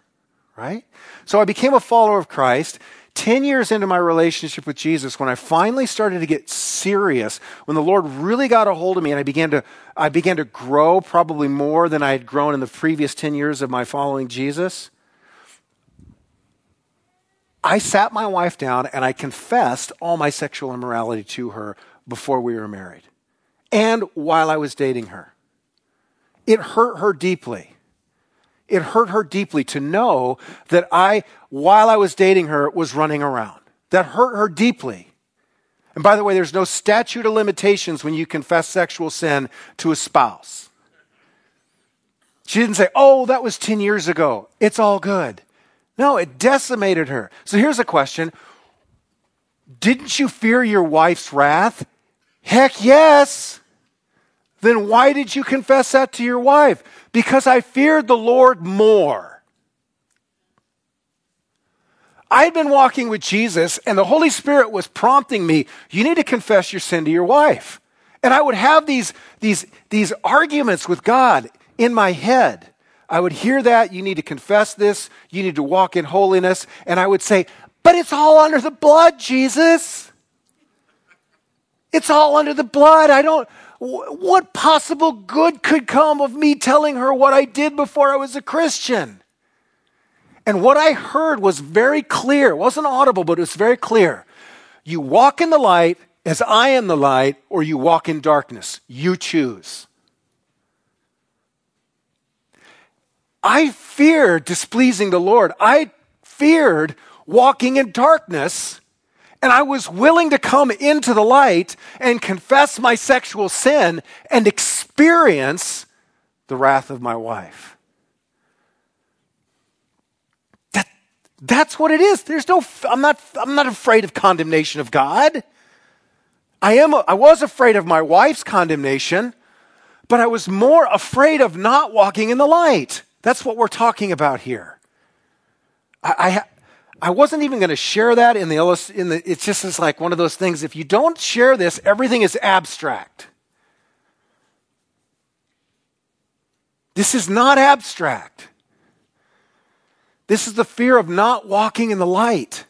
right? 0.60 0.84
So 1.26 1.40
I 1.40 1.46
became 1.46 1.74
a 1.74 1.80
follower 1.80 2.20
of 2.20 2.28
Christ 2.28 2.80
10 3.16 3.44
years 3.44 3.72
into 3.72 3.88
my 3.88 3.98
relationship 3.98 4.66
with 4.66 4.76
Jesus, 4.76 5.20
when 5.20 5.30
I 5.30 5.36
finally 5.36 5.86
started 5.86 6.20
to 6.20 6.26
get 6.26 6.50
serious, 6.50 7.40
when 7.66 7.76
the 7.76 7.82
Lord 7.82 8.06
really 8.06 8.48
got 8.48 8.68
a 8.68 8.74
hold 8.74 8.98
of 8.98 9.04
me 9.04 9.12
and 9.12 9.20
I 9.20 9.24
began 9.24 9.52
to, 9.52 9.64
I 9.98 10.10
began 10.10 10.38
to 10.38 10.46
grow 10.46 11.02
probably 11.02 11.48
more 11.48 11.90
than 11.90 12.02
I 12.02 12.12
had 12.12 12.26
grown 12.26 12.54
in 12.54 12.60
the 12.60 12.68
previous 12.68 13.16
10 13.16 13.34
years 13.34 13.62
of 13.62 13.70
my 13.70 13.84
following 13.84 14.28
Jesus, 14.28 14.90
I 17.62 17.78
sat 17.78 18.14
my 18.14 18.26
wife 18.26 18.58
down 18.58 18.88
and 18.88 19.04
I 19.04 19.12
confessed 19.12 19.92
all 20.00 20.16
my 20.16 20.30
sexual 20.30 20.74
immorality 20.74 21.24
to 21.26 21.50
her 21.50 21.76
before 22.08 22.40
we 22.40 22.56
were 22.56 22.70
married 22.70 23.04
and 23.72 24.04
while 24.14 24.50
I 24.50 24.56
was 24.56 24.76
dating 24.76 25.08
her. 25.08 25.34
It 26.48 26.60
hurt 26.60 27.00
her 27.00 27.12
deeply 27.12 27.76
it 28.70 28.82
hurt 28.82 29.10
her 29.10 29.24
deeply 29.24 29.64
to 29.66 29.80
know 29.80 30.38
that 30.70 30.88
I, 30.92 31.24
while 31.50 31.90
I 31.90 31.98
was 31.98 32.16
dating 32.16 32.48
her, 32.48 32.70
was 32.70 32.94
running 32.94 33.22
around. 33.22 33.60
That 33.90 34.08
hurt 34.08 34.36
her 34.36 34.50
deeply. 34.50 35.10
And 35.96 36.04
by 36.04 36.16
the 36.16 36.24
way, 36.24 36.34
there's 36.34 36.54
no 36.54 36.64
statute 36.64 37.26
of 37.26 37.34
limitations 37.34 38.04
when 38.04 38.14
you 38.14 38.26
confess 38.26 38.68
sexual 38.68 39.10
sin 39.10 39.50
to 39.78 39.92
a 39.92 39.96
spouse. 39.96 40.70
She 42.46 42.60
didn't 42.60 42.76
say, 42.76 42.88
Oh, 42.96 43.26
that 43.26 43.44
was 43.44 43.58
10 43.58 43.80
years 43.80 44.08
ago. 44.08 44.50
It's 44.60 44.80
all 44.80 45.00
good. 45.00 45.42
No, 45.98 46.18
it 46.18 46.40
decimated 46.40 47.10
her. 47.10 47.30
So 47.46 47.58
here's 47.58 47.80
a 47.80 47.84
question 47.84 48.32
Didn't 49.80 50.20
you 50.20 50.28
fear 50.28 50.64
your 50.64 50.84
wife's 50.84 51.34
wrath? 51.34 51.86
Heck 52.42 52.84
yes. 52.84 53.59
Then 54.62 54.88
why 54.88 55.14
did 55.14 55.36
you 55.36 55.44
confess 55.44 55.92
that 55.94 56.14
to 56.14 56.24
your 56.24 56.40
wife? 56.40 56.84
Because 57.12 57.48
I 57.48 57.62
feared 57.62 58.08
the 58.08 58.18
Lord 58.18 58.62
more. 58.62 59.42
I 62.32 62.44
had 62.44 62.54
been 62.54 62.70
walking 62.70 63.10
with 63.10 63.22
Jesus, 63.22 63.80
and 63.80 63.98
the 63.98 64.06
Holy 64.06 64.30
Spirit 64.30 64.72
was 64.72 64.88
prompting 64.88 65.48
me, 65.48 65.66
you 65.90 66.04
need 66.04 66.16
to 66.16 66.24
confess 66.24 66.72
your 66.72 66.80
sin 66.80 67.06
to 67.06 67.12
your 67.12 67.24
wife. 67.24 67.82
And 68.22 68.34
I 68.34 68.42
would 68.42 68.56
have 68.56 68.86
these, 68.86 69.14
these, 69.40 69.66
these 69.90 70.14
arguments 70.24 70.88
with 70.88 71.04
God 71.04 71.50
in 71.78 71.94
my 71.94 72.12
head. 72.12 72.68
I 73.10 73.20
would 73.20 73.32
hear 73.32 73.64
that, 73.64 73.92
you 73.92 74.04
need 74.04 74.16
to 74.16 74.22
confess 74.22 74.76
this, 74.76 75.10
you 75.32 75.42
need 75.42 75.56
to 75.56 75.64
walk 75.64 75.96
in 75.96 76.06
holiness. 76.06 76.68
And 76.86 77.00
I 77.00 77.08
would 77.08 77.24
say, 77.24 77.48
but 77.82 77.96
it's 77.96 78.14
all 78.14 78.38
under 78.38 78.62
the 78.62 78.72
blood, 78.72 79.18
Jesus. 79.18 80.12
It's 81.92 82.12
all 82.12 82.36
under 82.36 82.54
the 82.54 82.64
blood. 82.64 83.10
I 83.10 83.24
don't, 83.24 83.50
what 83.80 84.54
possible 84.54 85.14
good 85.14 85.64
could 85.64 85.88
come 85.88 86.22
of 86.22 86.34
me 86.34 86.56
telling 86.56 86.96
her 86.96 87.14
what 87.14 87.34
I 87.34 87.46
did 87.46 87.76
before 87.76 88.12
I 88.12 88.18
was 88.18 88.36
a 88.36 88.42
Christian? 88.42 89.22
And 90.46 90.62
what 90.62 90.78
I 90.78 90.92
heard 90.92 91.40
was 91.40 91.60
very 91.60 92.02
clear. 92.02 92.50
It 92.50 92.58
wasn't 92.58 92.88
audible, 92.88 93.24
but 93.24 93.38
it 93.38 93.42
was 93.42 93.56
very 93.56 93.78
clear. 93.78 94.26
You 94.84 95.00
walk 95.00 95.42
in 95.42 95.50
the 95.50 95.58
light 95.58 95.98
as 96.26 96.42
I 96.42 96.70
am 96.70 96.88
the 96.88 96.98
light, 96.98 97.38
or 97.50 97.64
you 97.64 97.78
walk 97.78 98.10
in 98.10 98.20
darkness. 98.20 98.82
You 98.88 99.16
choose. 99.16 99.88
I 103.42 103.72
feared 103.72 104.44
displeasing 104.46 105.12
the 105.12 105.20
Lord. 105.20 105.54
I 105.60 105.92
feared 106.24 106.96
walking 107.26 107.78
in 107.78 107.92
darkness 107.92 108.82
and 109.42 109.52
I 109.52 109.62
was 109.62 109.90
willing 109.90 110.30
to 110.32 110.40
come 110.40 110.72
into 110.72 111.14
the 111.14 111.24
light 111.24 111.76
and 112.00 112.22
confess 112.22 112.80
my 112.80 112.96
sexual 112.96 113.48
sin 113.50 114.02
and 114.30 114.48
experience 114.48 115.86
the 116.48 116.58
wrath 116.58 116.90
of 116.90 117.02
my 117.02 117.16
wife. 117.16 117.78
That, 120.74 120.88
that's 121.42 121.80
what 121.80 121.92
it 121.92 122.02
is. 122.02 122.24
There's 122.24 122.48
no, 122.48 122.64
I'm 122.90 123.02
not, 123.02 123.22
I'm 123.40 123.56
not 123.56 123.68
afraid 123.68 124.04
of 124.04 124.14
condemnation 124.14 124.82
of 124.82 124.92
God. 124.92 125.44
I 126.62 126.74
am, 126.74 126.94
I 126.94 127.14
was 127.14 127.42
afraid 127.42 127.78
of 127.78 127.86
my 127.86 128.02
wife's 128.02 128.44
condemnation, 128.44 129.34
but 130.10 130.20
I 130.20 130.28
was 130.28 130.50
more 130.50 130.86
afraid 130.92 131.40
of 131.40 131.56
not 131.56 131.94
walking 131.94 132.30
in 132.30 132.38
the 132.38 132.48
light. 132.48 133.04
That's 133.22 133.46
what 133.46 133.56
we're 133.56 133.68
talking 133.68 134.12
about 134.12 134.42
here. 134.42 134.80
I, 136.04 136.44
I 137.02 137.12
wasn't 137.12 137.44
even 137.44 137.60
going 137.60 137.70
to 137.70 137.76
share 137.76 138.16
that 138.16 138.36
in 138.36 138.50
the, 138.50 138.92
in 138.94 139.10
the, 139.10 139.30
it's 139.30 139.46
just 139.46 139.64
it's 139.64 139.80
like 139.80 140.00
one 140.00 140.12
of 140.12 140.18
those 140.18 140.36
things. 140.36 140.64
If 140.64 140.76
you 140.76 140.84
don't 140.84 141.18
share 141.18 141.56
this, 141.56 141.80
everything 141.86 142.24
is 142.24 142.38
abstract. 142.42 143.28
This 146.96 147.16
is 147.16 147.30
not 147.30 147.58
abstract. 147.58 148.50
This 150.28 150.48
is 150.48 150.56
the 150.56 150.66
fear 150.66 150.98
of 150.98 151.08
not 151.08 151.48
walking 151.48 151.92
in 151.92 151.98
the 151.98 152.06
light, 152.06 152.66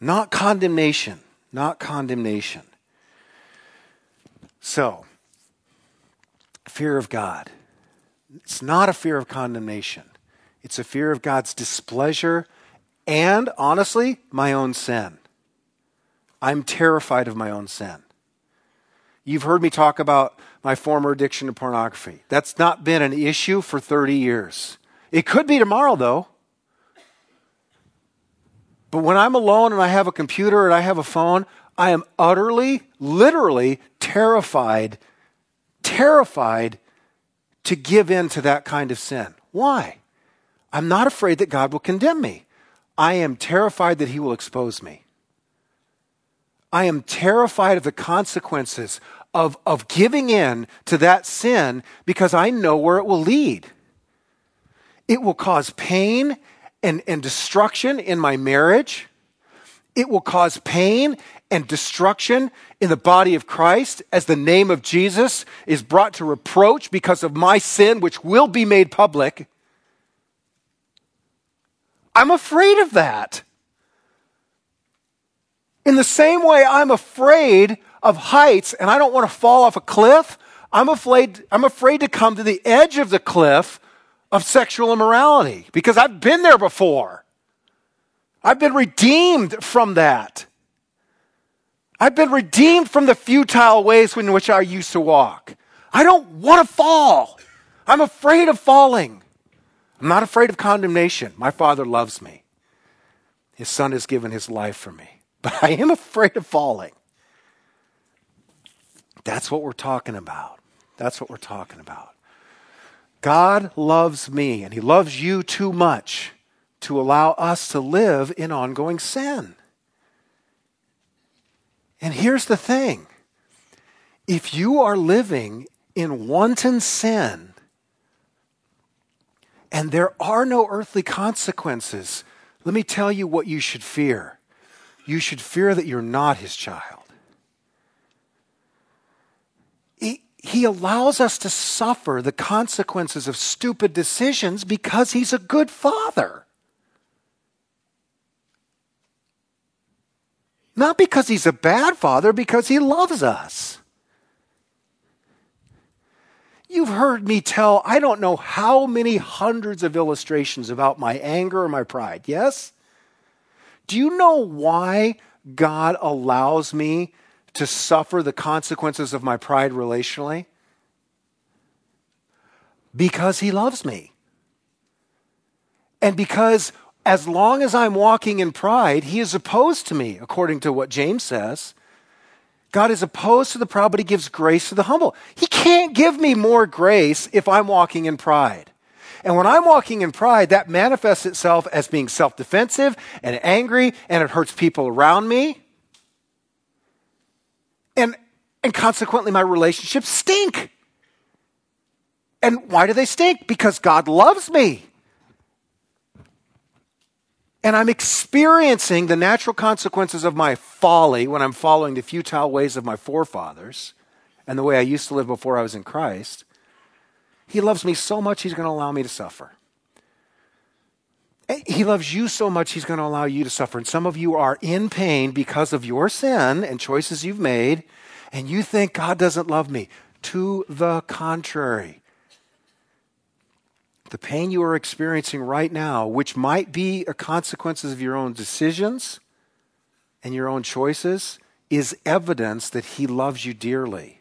not 0.00 0.30
condemnation, 0.30 1.20
not 1.52 1.78
condemnation. 1.80 2.62
So, 4.60 5.04
fear 6.66 6.96
of 6.96 7.08
God. 7.08 7.50
It's 8.36 8.62
not 8.62 8.88
a 8.88 8.92
fear 8.92 9.16
of 9.16 9.28
condemnation. 9.28 10.04
It's 10.66 10.80
a 10.80 10.84
fear 10.84 11.12
of 11.12 11.22
God's 11.22 11.54
displeasure 11.54 12.44
and, 13.06 13.50
honestly, 13.56 14.18
my 14.32 14.52
own 14.52 14.74
sin. 14.74 15.18
I'm 16.42 16.64
terrified 16.64 17.28
of 17.28 17.36
my 17.36 17.52
own 17.52 17.68
sin. 17.68 18.02
You've 19.22 19.44
heard 19.44 19.62
me 19.62 19.70
talk 19.70 20.00
about 20.00 20.36
my 20.64 20.74
former 20.74 21.12
addiction 21.12 21.46
to 21.46 21.52
pornography. 21.52 22.24
That's 22.28 22.58
not 22.58 22.82
been 22.82 23.00
an 23.00 23.12
issue 23.12 23.60
for 23.60 23.78
30 23.78 24.16
years. 24.16 24.78
It 25.12 25.24
could 25.24 25.46
be 25.46 25.60
tomorrow, 25.60 25.94
though. 25.94 26.26
But 28.90 29.04
when 29.04 29.16
I'm 29.16 29.36
alone 29.36 29.72
and 29.72 29.80
I 29.80 29.86
have 29.86 30.08
a 30.08 30.12
computer 30.12 30.64
and 30.64 30.74
I 30.74 30.80
have 30.80 30.98
a 30.98 31.04
phone, 31.04 31.46
I 31.78 31.90
am 31.90 32.02
utterly, 32.18 32.82
literally 32.98 33.78
terrified, 34.00 34.98
terrified 35.84 36.80
to 37.62 37.76
give 37.76 38.10
in 38.10 38.28
to 38.30 38.42
that 38.42 38.64
kind 38.64 38.90
of 38.90 38.98
sin. 38.98 39.36
Why? 39.52 39.98
I'm 40.76 40.88
not 40.88 41.06
afraid 41.06 41.38
that 41.38 41.48
God 41.48 41.72
will 41.72 41.80
condemn 41.80 42.20
me. 42.20 42.44
I 42.98 43.14
am 43.14 43.34
terrified 43.34 43.96
that 43.96 44.10
He 44.10 44.20
will 44.20 44.34
expose 44.34 44.82
me. 44.82 45.04
I 46.70 46.84
am 46.84 47.02
terrified 47.02 47.78
of 47.78 47.82
the 47.82 47.92
consequences 47.92 49.00
of, 49.32 49.56
of 49.64 49.88
giving 49.88 50.28
in 50.28 50.66
to 50.84 50.98
that 50.98 51.24
sin 51.24 51.82
because 52.04 52.34
I 52.34 52.50
know 52.50 52.76
where 52.76 52.98
it 52.98 53.06
will 53.06 53.22
lead. 53.22 53.68
It 55.08 55.22
will 55.22 55.32
cause 55.32 55.70
pain 55.70 56.36
and, 56.82 57.02
and 57.06 57.22
destruction 57.22 57.98
in 57.98 58.18
my 58.18 58.36
marriage. 58.36 59.06
It 59.94 60.10
will 60.10 60.20
cause 60.20 60.58
pain 60.58 61.16
and 61.50 61.66
destruction 61.66 62.50
in 62.82 62.90
the 62.90 62.98
body 62.98 63.34
of 63.34 63.46
Christ 63.46 64.02
as 64.12 64.26
the 64.26 64.36
name 64.36 64.70
of 64.70 64.82
Jesus 64.82 65.46
is 65.66 65.82
brought 65.82 66.12
to 66.14 66.26
reproach 66.26 66.90
because 66.90 67.22
of 67.22 67.34
my 67.34 67.56
sin, 67.56 68.00
which 68.00 68.22
will 68.22 68.46
be 68.46 68.66
made 68.66 68.90
public. 68.90 69.48
I'm 72.16 72.30
afraid 72.30 72.78
of 72.78 72.92
that. 72.92 73.42
In 75.84 75.96
the 75.96 76.02
same 76.02 76.42
way, 76.42 76.64
I'm 76.66 76.90
afraid 76.90 77.76
of 78.02 78.16
heights 78.16 78.72
and 78.72 78.88
I 78.88 78.96
don't 78.96 79.12
want 79.12 79.30
to 79.30 79.36
fall 79.36 79.64
off 79.64 79.76
a 79.76 79.82
cliff. 79.82 80.38
I'm 80.72 80.88
afraid, 80.88 81.44
I'm 81.52 81.62
afraid 81.62 82.00
to 82.00 82.08
come 82.08 82.34
to 82.36 82.42
the 82.42 82.62
edge 82.64 82.96
of 82.96 83.10
the 83.10 83.18
cliff 83.18 83.78
of 84.32 84.44
sexual 84.44 84.94
immorality 84.94 85.66
because 85.72 85.98
I've 85.98 86.18
been 86.18 86.40
there 86.40 86.56
before. 86.56 87.26
I've 88.42 88.58
been 88.58 88.72
redeemed 88.72 89.62
from 89.62 89.92
that. 89.94 90.46
I've 92.00 92.14
been 92.14 92.30
redeemed 92.30 92.90
from 92.90 93.04
the 93.04 93.14
futile 93.14 93.84
ways 93.84 94.16
in 94.16 94.32
which 94.32 94.48
I 94.48 94.62
used 94.62 94.92
to 94.92 95.00
walk. 95.00 95.54
I 95.92 96.02
don't 96.02 96.26
want 96.28 96.66
to 96.66 96.74
fall. 96.74 97.38
I'm 97.86 98.00
afraid 98.00 98.48
of 98.48 98.58
falling. 98.58 99.22
I'm 100.00 100.08
not 100.08 100.22
afraid 100.22 100.50
of 100.50 100.56
condemnation. 100.56 101.32
My 101.36 101.50
Father 101.50 101.84
loves 101.84 102.20
me. 102.20 102.42
His 103.54 103.68
Son 103.68 103.92
has 103.92 104.06
given 104.06 104.30
his 104.30 104.50
life 104.50 104.76
for 104.76 104.92
me. 104.92 105.08
But 105.42 105.62
I 105.62 105.70
am 105.70 105.90
afraid 105.90 106.36
of 106.36 106.44
falling. 106.44 106.92
That's 109.22 109.48
what 109.48 109.62
we're 109.62 109.72
talking 109.72 110.16
about. 110.16 110.58
That's 110.96 111.20
what 111.20 111.30
we're 111.30 111.36
talking 111.36 111.78
about. 111.78 112.16
God 113.20 113.70
loves 113.76 114.30
me, 114.30 114.62
and 114.62 114.72
He 114.72 114.80
loves 114.80 115.22
you 115.22 115.42
too 115.42 115.72
much 115.72 116.32
to 116.80 117.00
allow 117.00 117.32
us 117.32 117.68
to 117.68 117.80
live 117.80 118.32
in 118.36 118.52
ongoing 118.52 118.98
sin. 118.98 119.56
And 122.00 122.14
here's 122.14 122.44
the 122.44 122.56
thing 122.56 123.06
if 124.26 124.54
you 124.54 124.80
are 124.80 124.96
living 124.96 125.66
in 125.94 126.28
wanton 126.28 126.80
sin, 126.80 127.54
and 129.76 129.92
there 129.92 130.14
are 130.18 130.46
no 130.46 130.66
earthly 130.70 131.02
consequences, 131.02 132.24
let 132.64 132.74
me 132.74 132.82
tell 132.82 133.12
you 133.12 133.26
what 133.26 133.46
you 133.46 133.60
should 133.60 133.82
fear. 133.82 134.38
You 135.04 135.18
should 135.18 135.38
fear 135.38 135.74
that 135.74 135.84
you're 135.84 136.00
not 136.00 136.38
his 136.38 136.56
child. 136.56 137.02
He, 139.98 140.22
he 140.38 140.64
allows 140.64 141.20
us 141.20 141.36
to 141.36 141.50
suffer 141.50 142.22
the 142.22 142.32
consequences 142.32 143.28
of 143.28 143.36
stupid 143.36 143.92
decisions 143.92 144.64
because 144.64 145.12
he's 145.12 145.34
a 145.34 145.38
good 145.38 145.70
father. 145.70 146.46
Not 150.74 150.96
because 150.96 151.28
he's 151.28 151.46
a 151.46 151.52
bad 151.52 151.98
father, 151.98 152.32
because 152.32 152.68
he 152.68 152.78
loves 152.78 153.22
us. 153.22 153.76
You've 156.68 156.88
heard 156.88 157.26
me 157.26 157.40
tell, 157.40 157.80
I 157.84 158.00
don't 158.00 158.20
know 158.20 158.36
how 158.36 158.86
many 158.86 159.16
hundreds 159.18 159.82
of 159.82 159.96
illustrations 159.96 160.68
about 160.68 160.98
my 160.98 161.14
anger 161.14 161.62
or 161.62 161.68
my 161.68 161.84
pride, 161.84 162.22
yes? 162.26 162.72
Do 163.86 163.96
you 163.96 164.16
know 164.16 164.36
why 164.36 165.16
God 165.54 165.96
allows 166.00 166.74
me 166.74 167.14
to 167.54 167.66
suffer 167.66 168.22
the 168.22 168.32
consequences 168.32 169.14
of 169.14 169.22
my 169.22 169.36
pride 169.36 169.72
relationally? 169.72 170.46
Because 172.94 173.38
He 173.38 173.52
loves 173.52 173.84
me. 173.84 174.12
And 176.02 176.16
because 176.16 176.72
as 177.04 177.28
long 177.28 177.62
as 177.62 177.74
I'm 177.74 177.94
walking 177.94 178.40
in 178.40 178.50
pride, 178.50 179.04
He 179.04 179.20
is 179.20 179.34
opposed 179.34 179.86
to 179.86 179.94
me, 179.94 180.18
according 180.20 180.60
to 180.60 180.72
what 180.72 180.88
James 180.88 181.22
says. 181.22 181.74
God 182.76 182.90
is 182.90 183.02
opposed 183.02 183.52
to 183.52 183.58
the 183.58 183.64
proud, 183.64 183.90
but 183.90 184.00
He 184.00 184.04
gives 184.04 184.28
grace 184.28 184.68
to 184.68 184.74
the 184.74 184.82
humble. 184.82 185.16
He 185.34 185.46
can't 185.46 185.94
give 185.94 186.20
me 186.20 186.34
more 186.34 186.66
grace 186.66 187.26
if 187.32 187.48
I'm 187.48 187.68
walking 187.68 188.04
in 188.04 188.18
pride. 188.18 188.70
And 189.24 189.34
when 189.34 189.46
I'm 189.46 189.64
walking 189.64 190.02
in 190.02 190.12
pride, 190.12 190.50
that 190.50 190.68
manifests 190.68 191.24
itself 191.24 191.66
as 191.72 191.88
being 191.88 192.06
self 192.06 192.36
defensive 192.36 192.94
and 193.22 193.42
angry, 193.42 193.94
and 194.10 194.22
it 194.22 194.28
hurts 194.28 194.52
people 194.52 194.88
around 194.88 195.26
me. 195.26 195.62
And, 197.96 198.14
and 198.62 198.74
consequently, 198.74 199.32
my 199.32 199.40
relationships 199.40 200.10
stink. 200.10 200.70
And 202.42 202.70
why 202.70 202.86
do 202.86 202.92
they 202.92 203.06
stink? 203.06 203.46
Because 203.46 203.78
God 203.78 204.06
loves 204.06 204.50
me 204.50 204.84
and 207.66 207.74
I'm 207.74 207.88
experiencing 207.88 209.08
the 209.08 209.16
natural 209.16 209.52
consequences 209.52 210.22
of 210.22 210.36
my 210.36 210.54
folly 210.54 211.26
when 211.26 211.42
I'm 211.42 211.50
following 211.50 211.94
the 211.94 212.00
futile 212.00 212.48
ways 212.48 212.76
of 212.76 212.84
my 212.84 212.94
forefathers 212.94 213.92
and 214.46 214.56
the 214.56 214.62
way 214.62 214.78
I 214.78 214.82
used 214.82 215.08
to 215.08 215.14
live 215.14 215.26
before 215.26 215.58
I 215.58 215.62
was 215.62 215.74
in 215.74 215.82
Christ, 215.82 216.44
He 217.48 217.60
loves 217.60 217.84
me 217.84 217.92
so 217.92 218.22
much, 218.22 218.42
He's 218.42 218.54
going 218.54 218.66
to 218.66 218.70
allow 218.70 218.92
me 218.92 219.02
to 219.02 219.08
suffer. 219.08 219.50
Eh, 221.48 221.62
he 221.66 221.82
loves 221.82 222.14
you 222.14 222.28
so 222.28 222.48
much, 222.48 222.70
He's 222.70 222.84
going 222.84 222.98
to 222.98 223.04
allow 223.04 223.24
you 223.24 223.42
to 223.42 223.50
suffer. 223.50 223.78
And 223.78 223.86
some 223.86 224.06
of 224.06 224.16
you 224.16 224.36
are 224.36 224.58
in 224.60 224.88
pain 224.88 225.32
because 225.32 225.72
of 225.72 225.84
your 225.84 226.08
sin 226.08 226.62
and 226.62 226.78
choices 226.78 227.24
you've 227.24 227.40
made, 227.40 227.82
and 228.30 228.48
you 228.48 228.62
think 228.62 228.92
God 228.92 229.18
doesn't 229.18 229.48
love 229.48 229.68
me. 229.68 229.88
To 230.22 230.64
the 230.68 231.00
contrary, 231.08 232.00
the 234.10 234.18
pain 234.18 234.50
you 234.50 234.62
are 234.62 234.74
experiencing 234.74 235.40
right 235.40 235.72
now, 235.72 236.06
which 236.06 236.36
might 236.36 236.72
be 236.72 237.04
a 237.06 237.14
consequences 237.14 237.92
of 237.92 238.00
your 238.00 238.14
own 238.16 238.32
decisions 238.32 239.20
and 240.22 240.34
your 240.34 240.48
own 240.48 240.62
choices, 240.62 241.38
is 241.70 241.96
evidence 242.04 242.68
that 242.70 242.84
He 242.84 243.06
loves 243.06 243.44
you 243.44 243.54
dearly. 243.54 244.20